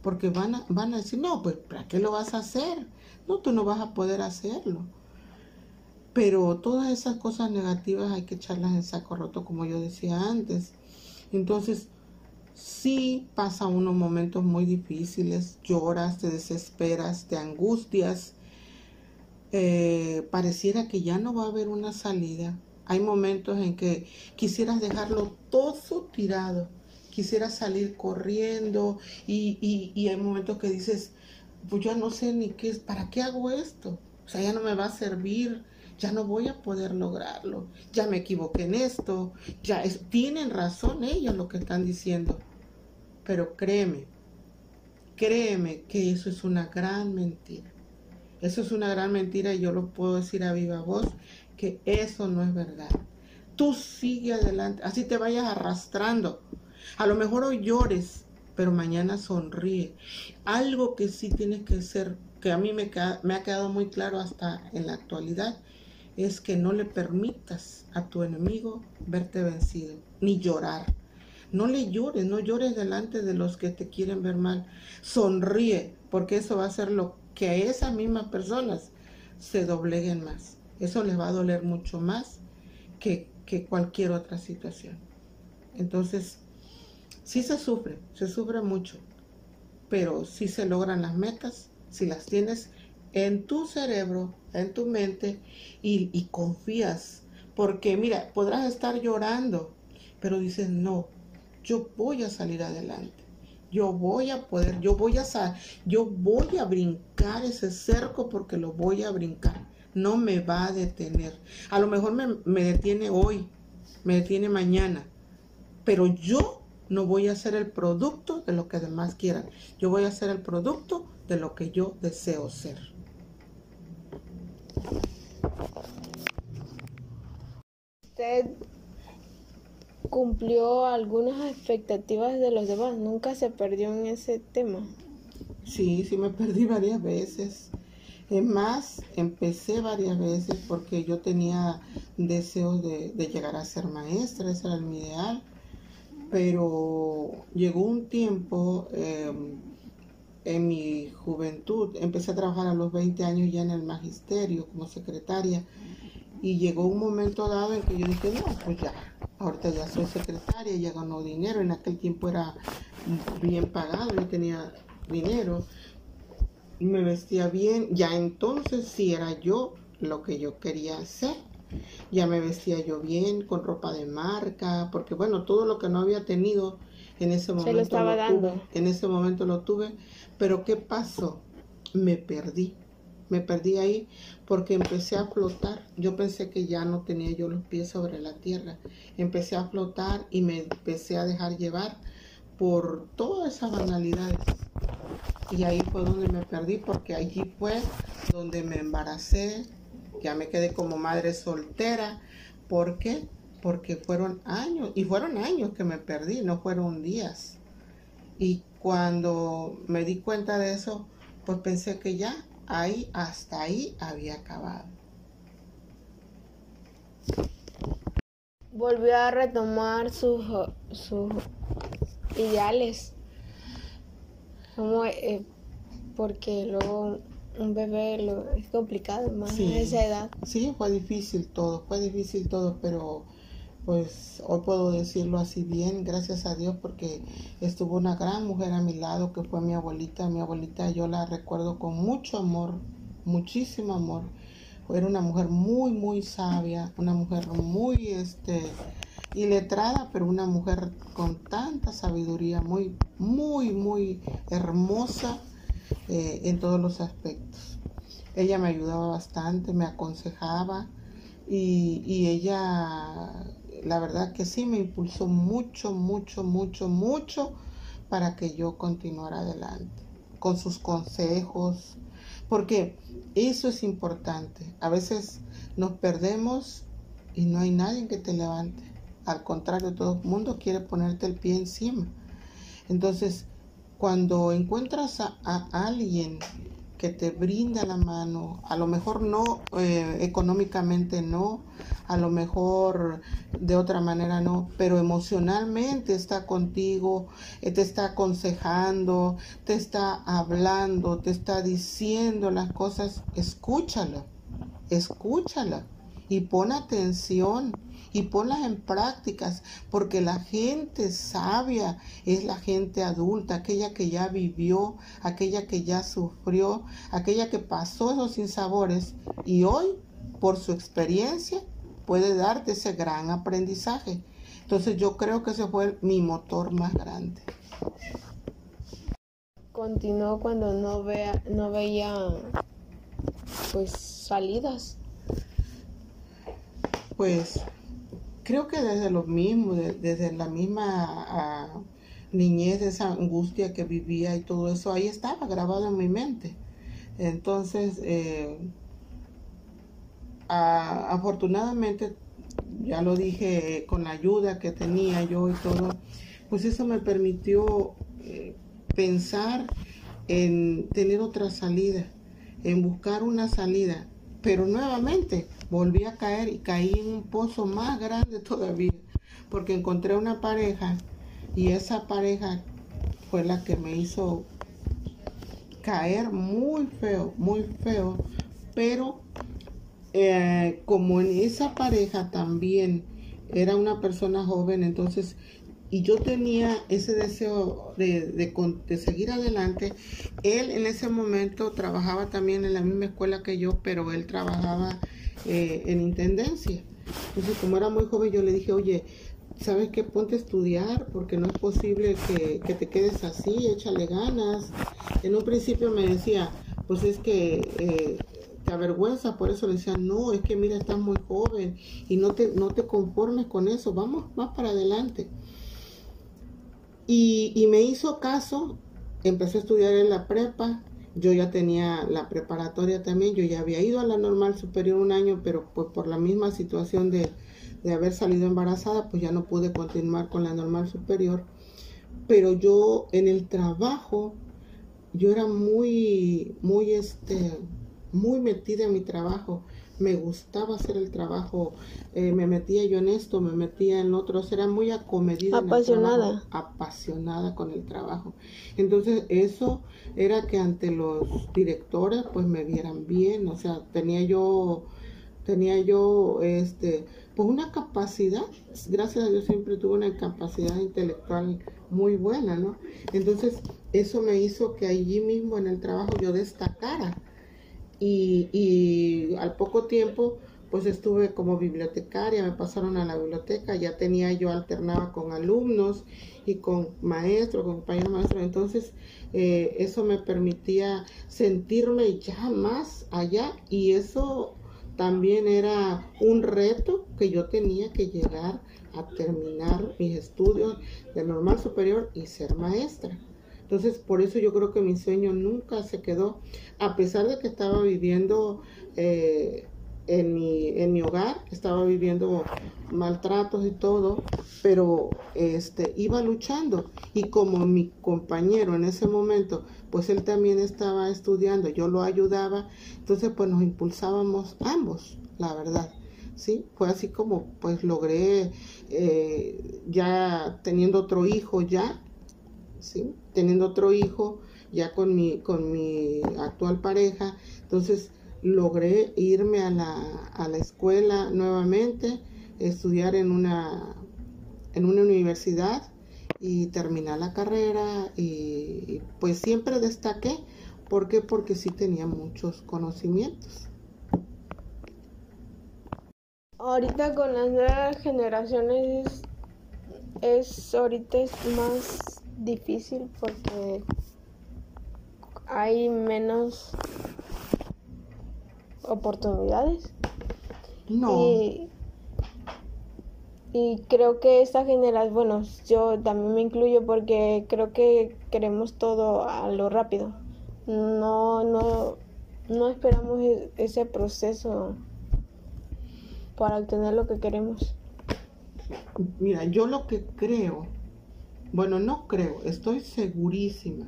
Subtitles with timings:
[0.00, 2.86] Porque van a, van a decir, no, pues ¿para qué lo vas a hacer?
[3.26, 4.86] No, tú no vas a poder hacerlo.
[6.12, 10.74] Pero todas esas cosas negativas hay que echarlas en saco roto, como yo decía antes.
[11.32, 11.88] Entonces,
[12.54, 18.34] Sí pasa unos momentos muy difíciles, lloras, te desesperas, te angustias,
[19.52, 22.58] eh, pareciera que ya no va a haber una salida.
[22.86, 26.68] Hay momentos en que quisieras dejarlo todo tirado,
[27.10, 31.12] quisieras salir corriendo y, y hay momentos que dices,
[31.68, 33.98] pues ya no sé ni qué es, ¿para qué hago esto?
[34.26, 35.64] O sea, ya no me va a servir,
[35.98, 41.36] ya no voy a poder lograrlo, ya me equivoqué en esto, ya tienen razón ellos
[41.36, 42.38] lo que están diciendo.
[43.24, 44.06] Pero créeme,
[45.16, 47.70] créeme que eso es una gran mentira.
[48.40, 51.06] Eso es una gran mentira y yo lo puedo decir a viva voz
[51.56, 52.90] que eso no es verdad.
[53.56, 56.42] Tú sigue adelante, así te vayas arrastrando.
[56.98, 59.94] A lo mejor hoy llores, pero mañana sonríe.
[60.44, 62.90] Algo que sí tienes que ser, que a mí me,
[63.22, 65.56] me ha quedado muy claro hasta en la actualidad,
[66.16, 70.86] es que no le permitas a tu enemigo verte vencido, ni llorar.
[71.52, 74.66] No le llores, no llores delante de los que te quieren ver mal.
[75.02, 78.90] Sonríe, porque eso va a hacer lo que a esas mismas personas
[79.38, 80.56] se dobleguen más.
[80.80, 82.40] Eso les va a doler mucho más
[82.98, 84.98] que, que cualquier otra situación.
[85.76, 86.38] Entonces,
[87.24, 88.96] sí se sufre, se sufre mucho,
[89.88, 92.70] pero si se logran las metas, si las tienes
[93.14, 95.40] en tu cerebro, en tu mente
[95.80, 97.22] y, confías.
[97.54, 99.72] Porque mira, podrás estar llorando,
[100.20, 101.08] pero dices, no,
[101.62, 103.24] yo voy a salir adelante.
[103.70, 105.24] Yo voy a poder, yo voy a
[105.84, 109.68] yo voy a brincar ese cerco porque lo voy a brincar.
[109.94, 111.32] No me va a detener.
[111.70, 113.48] A lo mejor me, me detiene hoy,
[114.02, 115.06] me detiene mañana,
[115.84, 119.48] pero yo no voy a ser el producto de lo que demás quieran.
[119.78, 122.93] Yo voy a ser el producto de lo que yo deseo ser.
[128.02, 128.46] ¿Usted
[130.08, 132.96] cumplió algunas expectativas de los demás?
[132.96, 134.80] ¿Nunca se perdió en ese tema?
[135.64, 137.70] Sí, sí me perdí varias veces.
[138.30, 141.80] Es más, empecé varias veces porque yo tenía
[142.16, 145.42] deseos de, llegar a ser maestra, ese era mi ideal.
[146.30, 149.58] Pero llegó un tiempo em,
[150.44, 154.86] en mi juventud, empecé a trabajar a los 20 años ya en el magisterio como
[154.86, 155.64] secretaria
[156.42, 158.92] y llegó un momento dado en que yo dije, no, pues ya,
[159.38, 162.54] ahorita ya soy secretaria, ya ganó dinero, en aquel tiempo era
[163.40, 164.72] bien pagado, yo tenía
[165.08, 165.64] dinero
[166.78, 171.34] y me vestía bien, ya entonces sí era yo lo que yo quería hacer.
[172.12, 176.00] Ya me vestía yo bien, con ropa de marca, porque bueno, todo lo que no
[176.00, 176.78] había tenido
[177.18, 178.60] en ese momento lo estaba dando.
[178.74, 179.92] en ese momento lo tuve,
[180.38, 181.40] pero ¿qué pasó?
[181.92, 182.74] Me perdí.
[183.28, 184.08] Me perdí ahí
[184.46, 185.82] porque empecé a flotar.
[185.96, 188.76] Yo pensé que ya no tenía yo los pies sobre la tierra.
[189.16, 191.96] Empecé a flotar y me empecé a dejar llevar
[192.58, 194.38] por todas esas banalidades.
[195.50, 197.80] Y ahí fue donde me perdí porque allí fue
[198.32, 199.64] donde me embaracé.
[200.22, 202.20] Ya me quedé como madre soltera.
[202.68, 203.28] ¿Por qué?
[203.60, 207.53] Porque fueron años, y fueron años que me perdí, no fueron días.
[208.38, 211.08] Y cuando me di cuenta de eso,
[211.44, 212.34] pues pensé que ya,
[212.66, 214.88] ahí, hasta ahí había acabado.
[218.72, 220.44] Volvió a retomar sus,
[220.90, 221.32] sus
[222.36, 223.12] ideales.
[224.74, 225.44] Como, eh,
[226.16, 227.20] porque luego
[227.58, 230.30] un bebé lo, es complicado más en esa edad.
[230.44, 233.24] Sí, fue difícil todo, fue difícil todo, pero
[233.84, 237.24] pues hoy puedo decirlo así bien, gracias a Dios, porque
[237.60, 240.28] estuvo una gran mujer a mi lado que fue mi abuelita.
[240.30, 242.86] Mi abuelita yo la recuerdo con mucho amor,
[243.24, 244.32] muchísimo amor,
[244.88, 248.82] Era una mujer muy, muy sabia, una mujer muy, este,
[249.32, 255.48] iletrada, pero una mujer con tanta sabiduría, muy, muy, muy hermosa
[256.06, 257.82] eh, en todos los aspectos.
[258.34, 260.92] Ella me ayudaba bastante, me aconsejaba
[261.46, 263.44] y, y ella,
[263.84, 267.52] la verdad que sí, me impulsó mucho, mucho, mucho, mucho
[268.08, 270.02] para que yo continuara adelante
[270.38, 271.96] con sus consejos,
[272.48, 272.98] porque
[273.34, 274.64] eso es importante.
[274.80, 275.40] A veces
[275.76, 276.84] nos perdemos
[277.34, 278.82] y no hay nadie que te levante.
[279.24, 282.06] Al contrario, todo el mundo quiere ponerte el pie encima.
[282.88, 283.46] Entonces,
[283.98, 285.38] cuando encuentras a,
[285.72, 286.38] alguien
[286.98, 291.60] que te brinda la mano, a lo mejor no eh, económicamente no,
[292.06, 293.20] a lo mejor
[293.58, 297.28] de otra manera no, pero emocionalmente está contigo,
[297.62, 304.24] eh, te está aconsejando, te está hablando, te está diciendo las cosas, escúchalo,
[304.90, 305.84] escúchala
[306.28, 307.72] y pon atención
[308.14, 314.28] y ponlas en prácticas, porque la gente sabia es la gente adulta, aquella que ya
[314.28, 319.14] vivió, aquella que ya sufrió, aquella que pasó esos sinsabores
[319.44, 319.86] y hoy,
[320.38, 321.60] por su experiencia,
[322.06, 324.20] puede darte ese gran aprendizaje.
[324.62, 327.42] Entonces yo creo que ese fue mi motor más grande.
[329.72, 332.14] Continuó cuando no, vea, no veía
[333.72, 334.96] pues salidas.
[337.16, 337.60] Pues
[338.42, 340.84] creo que desde lo mismo, desde la misma
[341.28, 341.68] ah,
[342.32, 346.54] niñez, esa angustia que vivía y todo eso, ahí estaba grabado en mi mente.
[347.18, 348.58] Entonces, eh,
[350.48, 352.20] afortunadamente,
[352.62, 356.02] ya lo dije, con la ayuda que tenía yo y todo,
[356.48, 358.60] pues eso me permitió eh,
[358.94, 359.74] pensar
[360.26, 362.16] en tener otra salida,
[362.62, 364.12] en buscar una salida.
[364.40, 368.94] Pero nuevamente volví a caer y caí en un pozo más grande todavía,
[369.48, 371.06] porque encontré una pareja
[371.54, 372.68] y esa pareja
[373.20, 374.52] fue la que me hizo
[375.80, 378.24] caer muy feo, muy feo,
[378.72, 379.28] pero
[380.14, 383.04] eh, como en esa pareja también
[383.52, 385.36] era una persona joven, entonces
[385.90, 389.92] y yo tenía ese deseo de, de, seguir adelante.
[390.42, 394.98] Él en ese momento trabajaba también en la misma escuela que yo, pero él trabajaba
[395.46, 396.82] eh, en intendencia.
[397.28, 399.04] Entonces, como era muy joven, yo le dije, oye,
[399.60, 400.02] ¿sabes qué?
[400.02, 404.72] Ponte a estudiar porque no es posible que, te quedes así, échale ganas.
[405.22, 406.50] En un principio me decía,
[406.88, 407.68] pues es que...
[407.78, 408.18] Eh,
[408.64, 411.76] te avergüenza, por eso le decía, no, es que mira, estás muy joven
[412.08, 415.28] y no te, no te conformes con eso, vamos más para adelante.
[417.06, 418.78] Y, me hizo caso,
[419.24, 420.82] empecé a estudiar en la prepa,
[421.14, 425.12] yo ya tenía la preparatoria también, yo ya había ido a la normal superior un
[425.12, 427.30] año, pero pues por la misma situación de,
[427.82, 431.44] de haber salido embarazada, pues ya no pude continuar con la normal superior.
[432.26, 434.34] Pero yo en el trabajo,
[435.12, 437.58] yo era muy, muy, este,
[438.14, 439.62] muy metida en mi trabajo
[439.98, 441.72] me gustaba hacer el trabajo,
[442.14, 445.58] eh, me metía yo en esto, me metía en otros, era muy acomedida.
[445.58, 446.42] Apasionada.
[446.50, 448.34] apasionada con el trabajo.
[448.76, 449.82] Entonces eso
[450.16, 454.84] era que ante los directores pues me vieran bien, o sea, tenía yo,
[455.44, 458.44] tenía yo, este, pues una capacidad,
[458.88, 462.76] gracias a Dios siempre tuve una capacidad intelectual muy buena, ¿no?
[463.12, 463.60] Entonces
[463.92, 467.16] eso me hizo que allí mismo en el trabajo yo destacara
[468.06, 470.38] y, al poco tiempo
[470.70, 476.02] pues estuve como bibliotecaria, me pasaron a la biblioteca, ya tenía yo alternaba con alumnos
[476.46, 478.92] y con maestros, con compañeros maestros, entonces
[479.32, 484.56] eh, eso me permitía sentirme ya más allá y eso
[484.96, 488.60] también era un reto que yo tenía que llegar
[488.94, 490.76] a terminar mis estudios
[491.14, 493.16] de normal superior y ser maestra.
[493.74, 496.42] Entonces, por eso yo creo que mi sueño nunca se quedó,
[496.78, 498.62] a pesar de que estaba viviendo
[498.96, 499.72] eh,
[500.06, 502.50] en, mi, en mi hogar, estaba viviendo
[502.88, 504.26] maltratos y todo,
[504.60, 506.92] pero este, iba luchando.
[507.12, 512.68] Y como mi compañero en ese momento, pues él también estaba estudiando, yo lo ayudaba,
[512.98, 515.98] entonces pues nos impulsábamos ambos, la verdad.
[516.34, 516.70] ¿sí?
[516.74, 518.52] Fue así como pues logré
[518.88, 522.03] eh, ya teniendo otro hijo ya,
[523.32, 524.40] Teniendo otro hijo
[524.72, 528.10] ya con mi, con mi actual pareja, entonces
[528.42, 532.20] logré irme a la, a la escuela nuevamente,
[532.58, 533.94] estudiar en una,
[534.74, 535.90] en una universidad
[536.40, 540.38] y terminar la carrera y, pues siempre destaqué.
[540.88, 541.22] ¿Por qué?
[541.22, 543.68] Porque sí tenía muchos conocimientos.
[546.64, 549.22] ahorita con las nuevas generaciones
[550.22, 553.82] es ahorita es más difícil porque
[555.46, 556.72] hay menos
[558.82, 559.92] oportunidades.
[560.88, 561.18] No.
[561.18, 561.68] Y,
[563.52, 569.28] y creo que esta generación, bueno, yo también me incluyo porque creo que queremos todo
[569.28, 570.12] a lo rápido.
[570.66, 571.96] No, no,
[572.48, 574.74] no esperamos e-, ese proceso
[576.36, 577.76] para obtener lo que queremos.
[579.20, 580.66] Mira, yo lo que creo,
[581.54, 583.86] bueno, no creo, estoy segurísima.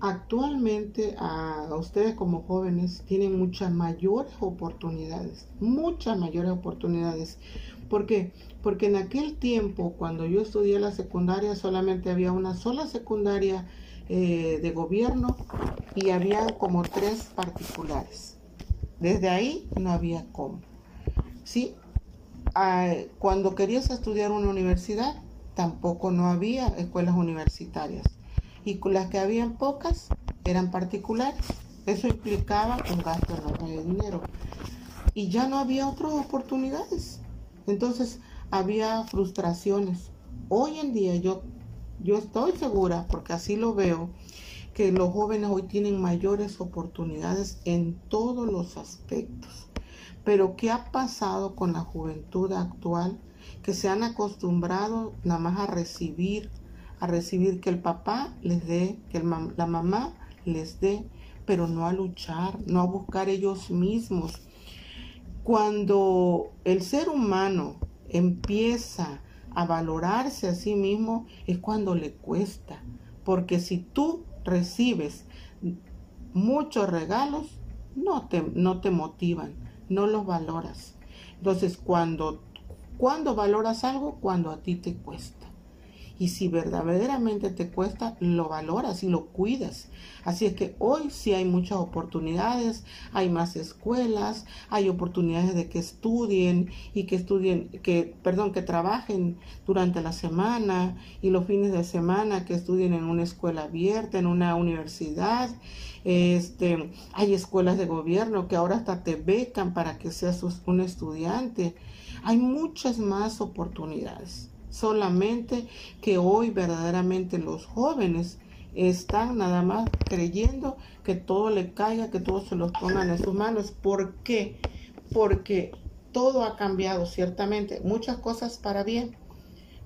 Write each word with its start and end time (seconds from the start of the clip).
Actualmente 0.00 1.16
a 1.18 1.66
ustedes 1.74 2.14
como 2.14 2.42
jóvenes 2.42 3.04
tienen 3.06 3.38
muchas 3.38 3.72
mayores 3.72 4.34
oportunidades, 4.38 5.48
muchas 5.60 6.18
mayores 6.18 6.50
oportunidades. 6.50 7.38
¿Por 7.88 8.04
qué? 8.04 8.32
Porque 8.62 8.84
en 8.84 8.96
aquel 8.96 9.38
tiempo, 9.38 9.94
cuando 9.96 10.26
yo 10.26 10.42
estudié 10.42 10.78
la 10.78 10.92
secundaria, 10.92 11.56
solamente 11.56 12.10
había 12.10 12.32
una 12.32 12.54
sola 12.54 12.86
secundaria 12.86 13.66
eh, 14.10 14.58
de 14.60 14.70
gobierno 14.72 15.38
y 15.94 16.10
había 16.10 16.46
como 16.58 16.82
tres 16.82 17.30
particulares. 17.34 18.36
Desde 19.00 19.30
ahí 19.30 19.66
no 19.80 19.90
había 19.90 20.26
cómo. 20.32 20.60
¿Sí? 21.44 21.74
Ah, 22.54 22.92
cuando 23.18 23.54
querías 23.54 23.88
estudiar 23.88 24.32
una 24.32 24.50
universidad, 24.50 25.22
tampoco 25.58 26.12
no 26.12 26.28
había 26.28 26.68
escuelas 26.68 27.16
universitarias. 27.16 28.06
Y 28.64 28.78
las 28.90 29.08
que 29.08 29.18
habían 29.18 29.56
pocas 29.56 30.06
eran 30.44 30.70
particulares. 30.70 31.44
Eso 31.84 32.06
implicaba 32.06 32.78
un 32.92 33.02
gasto 33.02 33.34
enorme 33.34 33.70
de 33.72 33.82
dinero. 33.82 34.20
Y 35.14 35.30
ya 35.30 35.48
no 35.48 35.58
había 35.58 35.88
otras 35.88 36.12
oportunidades. 36.12 37.22
Entonces 37.66 38.20
había 38.52 39.02
frustraciones. 39.02 40.12
Hoy 40.48 40.78
en 40.78 40.92
día 40.92 41.16
yo, 41.16 41.42
yo 42.04 42.18
estoy 42.18 42.52
segura, 42.52 43.08
porque 43.10 43.32
así 43.32 43.56
lo 43.56 43.74
veo, 43.74 44.10
que 44.74 44.92
los 44.92 45.12
jóvenes 45.12 45.50
hoy 45.50 45.64
tienen 45.64 46.00
mayores 46.00 46.60
oportunidades 46.60 47.58
en 47.64 47.98
todos 48.08 48.46
los 48.46 48.76
aspectos. 48.76 49.66
Pero 50.24 50.54
¿qué 50.54 50.70
ha 50.70 50.92
pasado 50.92 51.56
con 51.56 51.72
la 51.72 51.80
juventud 51.80 52.52
actual? 52.52 53.18
Que 53.62 53.74
se 53.74 53.88
han 53.88 54.02
acostumbrado 54.02 55.14
nada 55.24 55.40
más 55.40 55.58
a 55.58 55.66
recibir, 55.66 56.50
a 57.00 57.06
recibir 57.06 57.60
que 57.60 57.70
el 57.70 57.78
papá 57.78 58.34
les 58.42 58.66
dé, 58.66 58.98
que 59.10 59.20
la 59.20 59.66
mamá 59.66 60.14
les 60.44 60.80
dé, 60.80 61.06
pero 61.46 61.66
no 61.66 61.86
a 61.86 61.92
luchar, 61.92 62.58
no 62.66 62.80
a 62.80 62.86
buscar 62.86 63.28
ellos 63.28 63.70
mismos. 63.70 64.32
Cuando 65.42 66.52
el 66.64 66.82
ser 66.82 67.08
humano 67.08 67.76
empieza 68.08 69.20
a 69.54 69.66
valorarse 69.66 70.48
a 70.48 70.54
sí 70.54 70.74
mismo 70.74 71.26
es 71.46 71.58
cuando 71.58 71.94
le 71.94 72.12
cuesta. 72.12 72.82
Porque 73.24 73.60
si 73.60 73.78
tú 73.78 74.24
recibes 74.44 75.24
muchos 76.32 76.88
regalos, 76.88 77.58
no 77.96 78.28
te, 78.28 78.42
no 78.54 78.80
te 78.80 78.90
motivan 78.90 79.68
no 79.88 80.06
los 80.06 80.26
valoras. 80.26 80.94
Entonces, 81.36 81.76
cuando, 81.76 82.42
cuando 82.98 83.34
valoras 83.34 83.84
algo, 83.84 84.16
cuando 84.20 84.50
a 84.50 84.58
ti 84.58 84.74
te 84.74 84.94
cuesta. 84.94 85.46
Y 86.20 86.30
si 86.30 86.48
verdaderamente 86.48 87.50
te 87.50 87.70
cuesta, 87.70 88.16
lo 88.18 88.48
valoras 88.48 89.04
y 89.04 89.08
lo 89.08 89.26
cuidas. 89.26 89.88
Así 90.24 90.46
es 90.46 90.54
que 90.54 90.74
hoy 90.80 91.10
sí 91.10 91.32
hay 91.32 91.44
muchas 91.44 91.78
oportunidades, 91.78 92.82
hay 93.12 93.30
más 93.30 93.54
escuelas, 93.54 94.44
hay 94.68 94.88
oportunidades 94.88 95.54
de 95.54 95.68
que 95.68 95.78
estudien 95.78 96.70
y 96.92 97.04
que 97.04 97.14
estudien, 97.14 97.68
que, 97.84 98.16
perdón, 98.24 98.50
que 98.50 98.62
trabajen 98.62 99.38
durante 99.64 100.02
la 100.02 100.12
semana 100.12 100.96
y 101.22 101.30
los 101.30 101.46
fines 101.46 101.70
de 101.70 101.84
semana, 101.84 102.44
que 102.44 102.54
estudien 102.54 102.94
en 102.94 103.04
una 103.04 103.22
escuela 103.22 103.62
abierta, 103.64 104.18
en 104.18 104.26
una 104.26 104.56
universidad. 104.56 105.50
Este, 106.02 106.90
hay 107.12 107.32
escuelas 107.32 107.78
de 107.78 107.86
gobierno 107.86 108.48
que 108.48 108.56
ahora 108.56 108.74
hasta 108.74 109.04
te 109.04 109.14
becan 109.14 109.72
para 109.72 109.98
que 109.98 110.10
seas 110.10 110.42
un 110.66 110.80
estudiante. 110.80 111.76
Hay 112.22 112.36
muchas 112.36 112.98
más 112.98 113.40
oportunidades 113.40 114.50
solamente 114.70 115.66
que 116.00 116.18
hoy 116.18 116.50
verdaderamente 116.50 117.38
los 117.38 117.66
jóvenes 117.66 118.38
están 118.74 119.38
nada 119.38 119.62
más 119.62 119.88
creyendo 120.04 120.76
que 121.02 121.14
todo 121.14 121.50
le 121.50 121.72
caiga, 121.72 122.10
que 122.10 122.20
todo 122.20 122.44
se 122.44 122.54
los 122.54 122.72
pongan 122.72 123.10
en 123.10 123.18
sus 123.18 123.34
manos. 123.34 123.72
¿Por 123.72 124.16
qué? 124.16 124.60
Porque 125.12 125.72
todo 126.12 126.44
ha 126.44 126.56
cambiado, 126.56 127.06
ciertamente, 127.06 127.80
muchas 127.80 128.18
cosas 128.18 128.58
para 128.58 128.84
bien, 128.84 129.16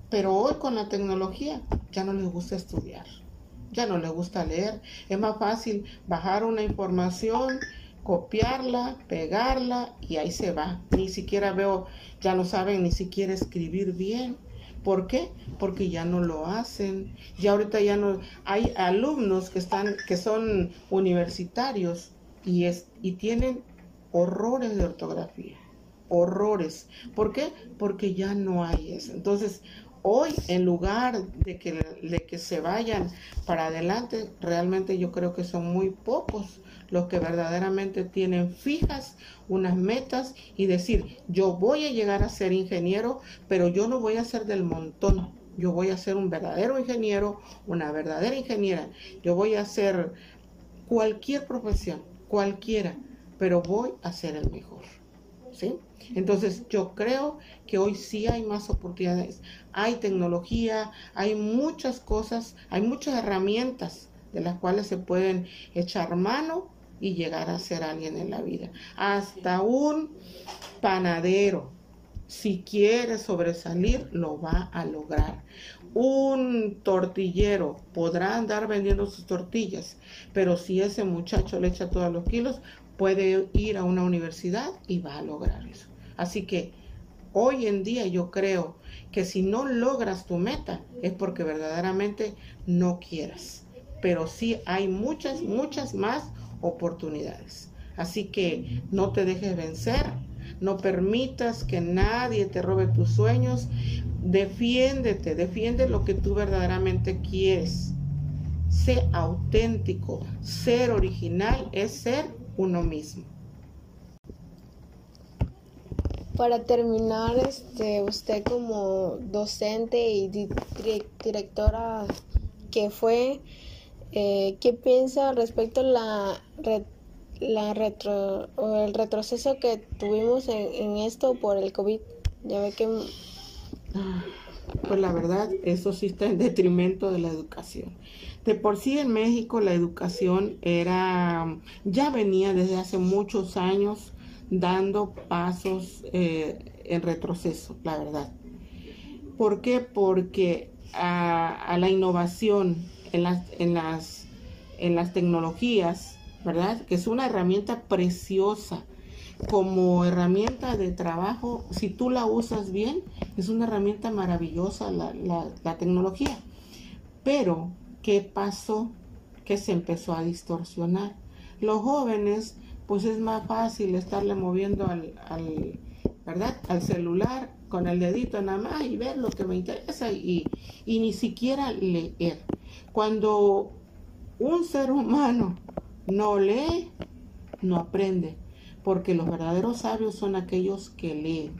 pero 0.09 0.35
hoy 0.35 0.55
con 0.55 0.75
la 0.75 0.89
tecnología 0.89 1.61
ya 1.91 2.03
no 2.03 2.13
les 2.13 2.25
gusta 2.25 2.55
estudiar, 2.55 3.05
ya 3.71 3.85
no 3.85 3.97
les 3.97 4.11
gusta 4.11 4.45
leer, 4.45 4.81
es 5.09 5.19
más 5.19 5.37
fácil 5.37 5.85
bajar 6.07 6.43
una 6.43 6.61
información, 6.61 7.59
copiarla, 8.03 8.97
pegarla 9.07 9.95
y 10.01 10.17
ahí 10.17 10.31
se 10.31 10.51
va. 10.51 10.81
Ni 10.91 11.09
siquiera 11.09 11.53
veo, 11.53 11.87
ya 12.21 12.35
no 12.35 12.45
saben 12.45 12.83
ni 12.83 12.91
siquiera 12.91 13.33
escribir 13.33 13.93
bien 13.93 14.37
¿Por 14.83 15.07
qué? 15.07 15.29
Porque 15.59 15.89
ya 15.89 16.03
no 16.03 16.19
lo 16.19 16.45
hacen. 16.45 17.15
Ya 17.39 17.51
ahorita 17.51 17.79
ya 17.79 17.95
no 17.95 18.19
hay 18.43 18.73
alumnos 18.75 19.49
que 19.49 19.59
están 19.59 19.95
que 20.07 20.17
son 20.17 20.71
universitarios 20.89 22.11
y 22.43 22.65
es 22.65 22.87
y 23.01 23.13
tienen 23.13 23.61
horrores 24.11 24.75
de 24.75 24.83
ortografía. 24.83 25.57
Horrores. 26.09 26.89
¿Por 27.15 27.31
qué? 27.31 27.53
Porque 27.79 28.13
ya 28.13 28.35
no 28.35 28.65
hay 28.65 28.91
eso. 28.91 29.13
Entonces, 29.13 29.61
hoy 30.03 30.35
en 30.47 30.65
lugar 30.65 31.23
de 31.27 31.57
que, 31.57 31.73
de 32.01 32.25
que 32.25 32.37
se 32.37 32.59
vayan 32.59 33.09
para 33.47 33.67
adelante, 33.67 34.29
realmente 34.39 34.97
yo 34.99 35.11
creo 35.11 35.33
que 35.33 35.43
son 35.43 35.73
muy 35.73 35.89
pocos 35.89 36.59
los 36.89 37.07
que 37.07 37.17
verdaderamente 37.17 38.03
tienen 38.03 38.53
fijas 38.53 39.17
unas 39.49 39.75
metas 39.75 40.35
y 40.55 40.67
decir, 40.67 41.17
yo 41.27 41.53
voy 41.53 41.87
a 41.87 41.91
llegar 41.91 42.21
a 42.21 42.29
ser 42.29 42.53
ingeniero, 42.53 43.19
pero 43.47 43.67
yo 43.67 43.87
no 43.87 43.99
voy 43.99 44.17
a 44.17 44.25
ser 44.25 44.45
del 44.45 44.63
montón. 44.63 45.31
Yo 45.57 45.71
voy 45.71 45.89
a 45.89 45.97
ser 45.97 46.17
un 46.17 46.29
verdadero 46.29 46.79
ingeniero, 46.79 47.39
una 47.67 47.91
verdadera 47.91 48.35
ingeniera. 48.35 48.89
Yo 49.23 49.35
voy 49.35 49.55
a 49.55 49.61
hacer 49.61 50.13
cualquier 50.87 51.47
profesión, 51.47 52.03
cualquiera, 52.27 52.95
pero 53.37 53.61
voy 53.61 53.93
a 54.01 54.11
ser 54.11 54.35
el 54.35 54.49
mejor. 54.51 55.02
Entonces 56.15 56.63
yo 56.69 56.93
creo 56.95 57.37
que 57.67 57.77
hoy 57.77 57.95
sí 57.95 58.27
hay 58.27 58.43
más 58.43 58.69
oportunidades. 58.69 59.41
Hay 59.71 59.95
tecnología, 59.95 60.91
hay 61.15 61.35
muchas 61.35 61.99
cosas, 61.99 62.55
hay 62.69 62.81
muchas 62.81 63.17
herramientas 63.17 64.09
de 64.33 64.41
las 64.41 64.59
cuales 64.59 64.87
se 64.87 64.97
pueden 64.97 65.47
echar 65.75 66.15
mano 66.15 66.67
y 66.99 67.15
llegar 67.15 67.49
a 67.49 67.59
ser 67.59 67.83
alguien 67.83 68.17
en 68.17 68.31
la 68.31 68.41
vida. 68.41 68.71
Hasta 68.95 69.61
un 69.61 70.11
panadero, 70.81 71.71
si 72.27 72.63
quiere 72.63 73.17
sobresalir, 73.17 74.09
lo 74.11 74.39
va 74.39 74.69
a 74.73 74.85
lograr. 74.85 75.43
Un 75.93 76.79
tortillero 76.81 77.77
podrá 77.93 78.35
andar 78.35 78.67
vendiendo 78.67 79.05
sus 79.05 79.27
tortillas, 79.27 79.97
pero 80.33 80.57
si 80.57 80.81
ese 80.81 81.03
muchacho 81.03 81.59
le 81.59 81.67
echa 81.67 81.91
todos 81.91 82.11
los 82.11 82.23
kilos, 82.25 82.61
puede 83.03 83.49
ir 83.51 83.75
a 83.75 83.83
una 83.83 84.01
universidad 84.01 84.69
y 84.87 84.99
va 84.99 85.17
a 85.17 85.21
lograr 85.21 85.67
eso. 85.67 85.89
Así 86.15 86.43
que 86.43 86.71
hoy 87.33 87.67
en 87.67 87.83
día 87.83 88.07
yo 88.07 88.31
creo 88.31 88.77
que 89.11 89.25
si 89.25 89.41
no 89.41 89.65
logras 89.65 90.25
tu 90.25 90.37
meta 90.37 90.79
es 91.01 91.11
porque 91.11 91.43
verdaderamente 91.43 92.33
no 92.65 93.01
quieras. 93.01 93.65
Pero 94.01 94.27
sí 94.27 94.55
hay 94.65 94.87
muchas, 94.87 95.41
muchas 95.41 95.93
más 95.93 96.31
oportunidades. 96.61 97.73
Así 97.97 98.27
que 98.27 98.81
no 98.89 99.11
te 99.11 99.25
dejes 99.25 99.57
vencer, 99.57 100.05
no 100.61 100.77
permitas 100.77 101.65
que 101.65 101.81
nadie 101.81 102.45
te 102.45 102.61
robe 102.61 102.87
tus 102.87 103.09
sueños, 103.09 103.67
defiéndete, 104.23 105.35
defiende 105.35 105.89
lo 105.89 106.05
que 106.05 106.13
tú 106.13 106.35
verdaderamente 106.35 107.19
quieres. 107.19 107.95
Sé 108.69 109.09
auténtico, 109.11 110.25
ser 110.39 110.91
original 110.91 111.67
es 111.73 111.91
ser 111.91 112.42
uno 112.57 112.83
mismo. 112.83 113.23
Para 116.37 116.63
terminar, 116.63 117.37
este, 117.37 118.01
usted 118.01 118.43
como 118.43 119.17
docente 119.31 120.09
y 120.09 120.29
directora 121.23 122.05
que 122.71 122.89
fue, 122.89 123.39
eh, 124.11 124.57
¿Qué 124.59 124.73
piensa 124.73 125.33
respecto 125.33 125.81
a 125.81 125.83
la 125.83 126.41
la 127.39 127.73
retro 127.73 128.49
o 128.55 128.75
el 128.85 128.93
retroceso 128.93 129.57
que 129.59 129.77
tuvimos 129.77 130.47
en, 130.47 130.97
esto 130.97 131.35
por 131.35 131.57
el 131.57 131.71
COVID. 131.73 131.99
Ya 132.43 132.61
ve 132.61 132.71
que... 132.71 132.87
Ah, 133.95 134.23
pues 134.87 134.99
la 134.99 135.11
verdad, 135.11 135.49
eso 135.63 135.93
sí 135.93 136.07
está 136.07 136.25
en 136.25 136.37
detrimento 136.37 137.11
de 137.11 137.19
la 137.19 137.29
educación. 137.29 137.93
De 138.45 138.55
por 138.55 138.77
sí 138.77 138.97
en 138.97 139.11
México 139.13 139.61
la 139.61 139.73
educación 139.73 140.57
era, 140.61 141.57
ya 141.85 142.09
venía 142.09 142.53
desde 142.53 142.75
hace 142.75 142.97
muchos 142.97 143.57
años 143.57 144.13
dando 144.49 145.13
pasos 145.27 146.03
eh, 146.11 146.71
en 146.85 147.01
retroceso, 147.01 147.75
la 147.83 147.97
verdad. 147.97 148.33
¿Por 149.37 149.61
qué? 149.61 149.79
Porque 149.79 150.71
a, 150.93 151.77
la 151.79 151.89
innovación 151.89 152.77
en 153.11 153.23
las, 153.23 153.45
en, 153.59 153.73
las, 153.73 154.25
en 154.77 154.95
las 154.95 155.13
tecnologías, 155.13 156.17
¿verdad? 156.45 156.85
Que 156.85 156.95
es 156.95 157.07
una 157.07 157.25
herramienta 157.25 157.83
preciosa 157.83 158.83
como 159.49 160.05
herramienta 160.05 160.77
de 160.77 160.91
trabajo, 160.91 161.65
si 161.71 161.89
tú 161.89 162.09
la 162.09 162.25
usas 162.25 162.71
bien, 162.71 163.01
es 163.37 163.49
una 163.49 163.65
herramienta 163.65 164.11
maravillosa 164.11 164.91
la, 164.91 165.13
la, 165.13 165.77
tecnología. 165.77 166.37
Pero, 167.23 167.71
¿qué 168.01 168.21
pasó? 168.21 168.91
Que 169.45 169.57
se 169.57 169.71
empezó 169.71 170.13
a 170.13 170.23
distorsionar. 170.23 171.15
Los 171.59 171.81
jóvenes, 171.81 172.57
pues 172.87 173.05
es 173.05 173.19
más 173.19 173.47
fácil 173.47 173.95
estarle 173.95 174.35
moviendo 174.35 174.87
al, 174.87 175.13
al 175.27 175.79
¿verdad? 176.25 176.57
Al 176.67 176.81
celular 176.81 177.51
con 177.69 177.87
el 177.87 177.99
dedito 177.99 178.41
nada 178.41 178.57
más 178.57 178.83
y 178.83 178.97
ver 178.97 179.17
lo 179.17 179.29
que 179.29 179.45
me 179.45 179.55
interesa 179.55 180.11
y, 180.11 180.45
y 180.85 180.99
ni 180.99 181.13
siquiera 181.13 181.71
leer. 181.71 182.39
Cuando 182.91 183.71
un 184.39 184.63
ser 184.63 184.91
humano 184.91 185.55
no 186.05 186.37
lee, 186.37 186.91
no 187.61 187.77
aprende, 187.77 188.37
porque 188.83 189.15
los 189.15 189.29
verdaderos 189.29 189.77
sabios 189.77 190.15
son 190.15 190.35
aquellos 190.35 190.89
que 190.89 191.15
leen. 191.15 191.53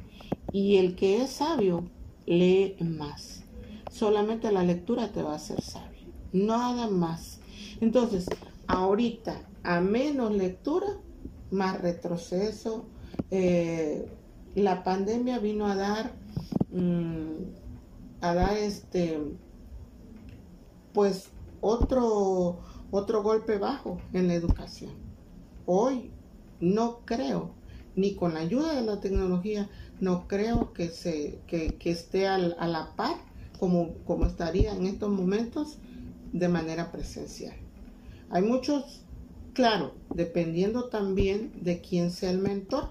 Y 0.52 0.78
el 0.78 0.96
que 0.96 1.22
es 1.22 1.32
sabio 1.32 1.86
lee 2.26 2.76
más. 2.80 3.44
Solamente 3.92 4.52
la 4.52 4.64
lectura 4.64 5.12
te 5.12 5.22
va 5.22 5.34
a 5.34 5.38
hacer 5.38 5.62
sabio, 5.62 6.08
nada 6.32 6.88
más. 6.90 7.40
Entonces, 7.80 8.28
ahorita, 8.68 9.42
a 9.64 9.82
menos 9.82 10.34
lectura, 10.34 10.88
más 11.52 11.80
retroceso. 11.82 12.86
Eh, 13.30 14.08
la 14.56 14.84
pandemia 14.84 15.40
vino 15.40 15.68
a 15.68 15.76
dar, 15.76 16.14
mm, 16.72 17.44
a 18.22 18.34
dar 18.34 18.58
este, 18.58 19.20
pues 20.94 21.30
otro, 21.62 22.60
otro 22.92 23.24
golpe 23.24 23.58
bajo 23.58 24.00
en 24.14 24.28
la 24.28 24.34
educación. 24.34 24.92
Hoy 25.66 26.13
no 26.64 27.00
creo, 27.06 27.52
ni 27.96 28.16
con 28.16 28.34
la 28.34 28.40
ayuda 28.40 28.74
de 28.74 28.82
la 28.82 29.00
tecnología, 29.00 29.70
no 30.00 30.28
creo 30.28 30.74
que, 30.74 30.90
se, 30.90 31.40
que, 31.48 31.78
esté 31.84 32.28
a 32.28 32.38
la 32.38 32.96
par 32.96 33.18
como, 33.60 33.94
como 34.06 34.26
estaría 34.26 34.74
en 34.74 34.88
estos 34.88 35.10
momentos 35.10 35.78
de 36.32 36.48
manera 36.48 36.92
presencial. 36.92 37.56
Hay 38.30 38.42
muchos, 38.42 39.04
claro, 39.54 39.94
dependiendo 40.16 40.86
también 40.86 41.52
de 41.62 41.82
quién 41.82 42.12
sea 42.12 42.32
el 42.32 42.40
mentor, 42.40 42.90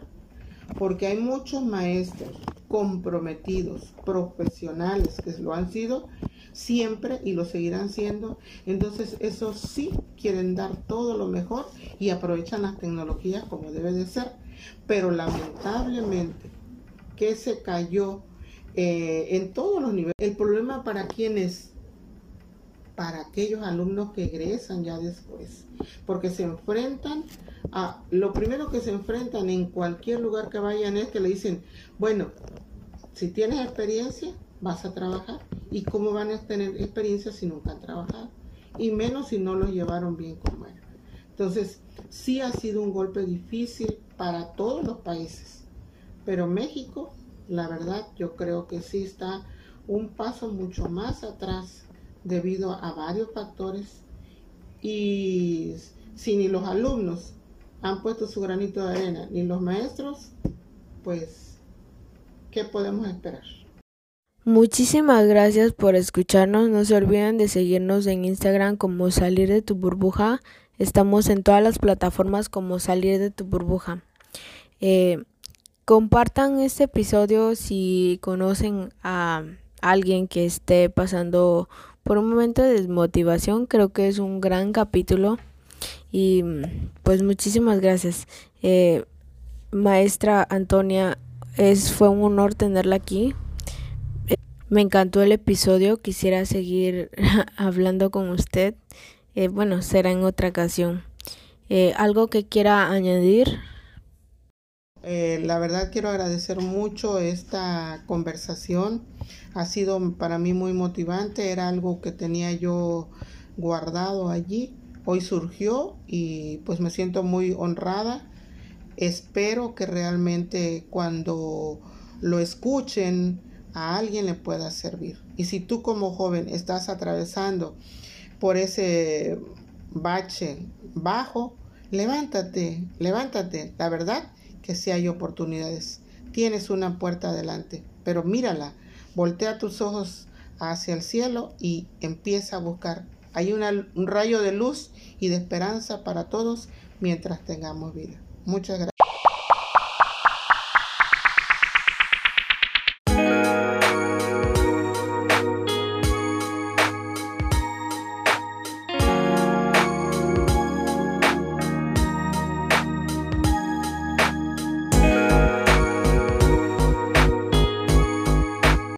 porque 0.78 1.06
hay 1.06 1.18
muchos 1.18 1.64
maestros 1.64 2.38
comprometidos, 2.68 3.92
profesionales 4.04 5.20
que 5.22 5.32
lo 5.42 5.54
han 5.54 5.70
sido 5.70 6.08
siempre 6.52 7.20
y 7.24 7.32
lo 7.32 7.44
seguirán 7.44 7.88
siendo. 7.88 8.38
Entonces, 8.66 9.16
esos 9.20 9.58
sí 9.58 9.90
quieren 10.20 10.54
dar 10.54 10.76
todo 10.86 11.16
lo 11.16 11.28
mejor 11.28 11.66
y 11.98 12.10
aprovechan 12.10 12.62
las 12.62 12.78
tecnologías 12.78 13.44
como 13.44 13.72
debe 13.72 13.92
de 13.92 14.06
ser. 14.06 14.32
Pero 14.86 15.10
lamentablemente, 15.10 16.50
que 17.16 17.34
se 17.34 17.62
cayó 17.62 18.22
eh, 18.74 19.28
en 19.30 19.52
todos 19.52 19.82
los 19.82 19.92
niveles. 19.92 20.14
El 20.18 20.36
problema 20.36 20.84
para 20.84 21.06
quienes 21.06 21.72
para 22.94 23.22
aquellos 23.22 23.62
alumnos 23.62 24.12
que 24.12 24.24
egresan 24.24 24.84
ya 24.84 24.98
después, 24.98 25.64
porque 26.06 26.30
se 26.30 26.42
enfrentan 26.42 27.24
a, 27.72 28.02
lo 28.10 28.32
primero 28.32 28.70
que 28.70 28.80
se 28.80 28.90
enfrentan 28.90 29.48
en 29.50 29.66
cualquier 29.66 30.20
lugar 30.20 30.50
que 30.50 30.58
vayan 30.58 30.96
es 30.96 31.08
que 31.08 31.20
le 31.20 31.30
dicen, 31.30 31.62
bueno, 31.98 32.30
si 33.14 33.28
tienes 33.28 33.60
experiencia, 33.60 34.32
vas 34.60 34.84
a 34.84 34.94
trabajar. 34.94 35.40
¿Y 35.72 35.84
cómo 35.84 36.12
van 36.12 36.30
a 36.30 36.38
tener 36.38 36.76
experiencia 36.76 37.32
si 37.32 37.46
nunca 37.46 37.70
han 37.70 37.80
trabajado? 37.80 38.28
Y 38.78 38.90
menos 38.90 39.28
si 39.28 39.38
no 39.38 39.54
los 39.54 39.70
llevaron 39.70 40.18
bien 40.18 40.36
como 40.36 40.66
era. 40.66 40.82
Entonces, 41.30 41.80
sí 42.10 42.42
ha 42.42 42.52
sido 42.52 42.82
un 42.82 42.92
golpe 42.92 43.24
difícil 43.24 43.96
para 44.18 44.52
todos 44.52 44.84
los 44.84 44.98
países. 44.98 45.64
Pero 46.26 46.46
México, 46.46 47.14
la 47.48 47.68
verdad, 47.68 48.06
yo 48.16 48.36
creo 48.36 48.68
que 48.68 48.82
sí 48.82 49.02
está 49.02 49.46
un 49.88 50.10
paso 50.10 50.52
mucho 50.52 50.90
más 50.90 51.24
atrás 51.24 51.84
debido 52.22 52.72
a 52.72 52.92
varios 52.92 53.32
factores. 53.32 54.02
Y 54.82 55.76
si 56.14 56.36
ni 56.36 56.48
los 56.48 56.68
alumnos 56.68 57.32
han 57.80 58.02
puesto 58.02 58.28
su 58.28 58.42
granito 58.42 58.86
de 58.86 58.98
arena, 58.98 59.28
ni 59.30 59.42
los 59.42 59.62
maestros, 59.62 60.32
pues, 61.02 61.56
¿qué 62.50 62.64
podemos 62.64 63.08
esperar? 63.08 63.61
Muchísimas 64.44 65.28
gracias 65.28 65.72
por 65.72 65.94
escucharnos. 65.94 66.68
No 66.68 66.84
se 66.84 66.96
olviden 66.96 67.38
de 67.38 67.46
seguirnos 67.46 68.08
en 68.08 68.24
Instagram 68.24 68.76
como 68.76 69.12
Salir 69.12 69.48
de 69.48 69.62
tu 69.62 69.76
burbuja. 69.76 70.40
Estamos 70.78 71.28
en 71.28 71.44
todas 71.44 71.62
las 71.62 71.78
plataformas 71.78 72.48
como 72.48 72.80
Salir 72.80 73.20
de 73.20 73.30
tu 73.30 73.44
burbuja. 73.44 74.02
Eh, 74.80 75.22
compartan 75.84 76.58
este 76.58 76.84
episodio 76.84 77.54
si 77.54 78.18
conocen 78.20 78.92
a 79.04 79.44
alguien 79.80 80.26
que 80.26 80.44
esté 80.44 80.90
pasando 80.90 81.68
por 82.02 82.18
un 82.18 82.28
momento 82.28 82.62
de 82.62 82.72
desmotivación. 82.72 83.66
Creo 83.66 83.90
que 83.90 84.08
es 84.08 84.18
un 84.18 84.40
gran 84.40 84.72
capítulo. 84.72 85.38
Y 86.10 86.42
pues 87.04 87.22
muchísimas 87.22 87.78
gracias. 87.78 88.26
Eh, 88.60 89.04
maestra 89.70 90.44
Antonia, 90.50 91.16
es, 91.56 91.92
fue 91.92 92.08
un 92.08 92.24
honor 92.24 92.56
tenerla 92.56 92.96
aquí. 92.96 93.36
Me 94.72 94.80
encantó 94.80 95.20
el 95.20 95.32
episodio, 95.32 95.98
quisiera 95.98 96.46
seguir 96.46 97.10
hablando 97.58 98.10
con 98.10 98.30
usted. 98.30 98.74
Eh, 99.34 99.48
bueno, 99.48 99.82
será 99.82 100.10
en 100.10 100.24
otra 100.24 100.48
ocasión. 100.48 101.02
Eh, 101.68 101.92
¿Algo 101.94 102.28
que 102.28 102.46
quiera 102.46 102.90
añadir? 102.90 103.58
Eh, 105.02 105.42
la 105.44 105.58
verdad 105.58 105.90
quiero 105.92 106.08
agradecer 106.08 106.62
mucho 106.62 107.18
esta 107.18 108.02
conversación. 108.06 109.02
Ha 109.52 109.66
sido 109.66 110.16
para 110.16 110.38
mí 110.38 110.54
muy 110.54 110.72
motivante. 110.72 111.50
Era 111.50 111.68
algo 111.68 112.00
que 112.00 112.10
tenía 112.10 112.50
yo 112.52 113.10
guardado 113.58 114.30
allí. 114.30 114.74
Hoy 115.04 115.20
surgió 115.20 115.96
y 116.06 116.62
pues 116.64 116.80
me 116.80 116.88
siento 116.88 117.22
muy 117.22 117.54
honrada. 117.58 118.26
Espero 118.96 119.74
que 119.74 119.84
realmente 119.84 120.86
cuando 120.88 121.78
lo 122.22 122.38
escuchen 122.38 123.51
a 123.74 123.96
alguien 123.96 124.26
le 124.26 124.34
pueda 124.34 124.70
servir. 124.70 125.18
Y 125.36 125.44
si 125.44 125.60
tú 125.60 125.82
como 125.82 126.12
joven 126.12 126.48
estás 126.48 126.88
atravesando 126.88 127.74
por 128.38 128.56
ese 128.56 129.38
bache 129.90 130.58
bajo, 130.94 131.54
levántate, 131.90 132.84
levántate. 132.98 133.72
La 133.78 133.88
verdad 133.88 134.32
que 134.62 134.74
si 134.74 134.90
hay 134.90 135.08
oportunidades. 135.08 136.00
Tienes 136.32 136.70
una 136.70 136.98
puerta 136.98 137.28
adelante, 137.28 137.82
pero 138.04 138.22
mírala, 138.24 138.72
voltea 139.14 139.58
tus 139.58 139.82
ojos 139.82 140.28
hacia 140.58 140.94
el 140.94 141.02
cielo 141.02 141.52
y 141.60 141.88
empieza 142.00 142.56
a 142.56 142.60
buscar. 142.60 143.04
Hay 143.34 143.52
un 143.52 144.06
rayo 144.06 144.40
de 144.40 144.52
luz 144.52 144.90
y 145.20 145.28
de 145.28 145.36
esperanza 145.36 146.04
para 146.04 146.30
todos 146.30 146.68
mientras 147.00 147.44
tengamos 147.44 147.94
vida. 147.94 148.18
Muchas 148.46 148.78
gracias. 148.78 148.91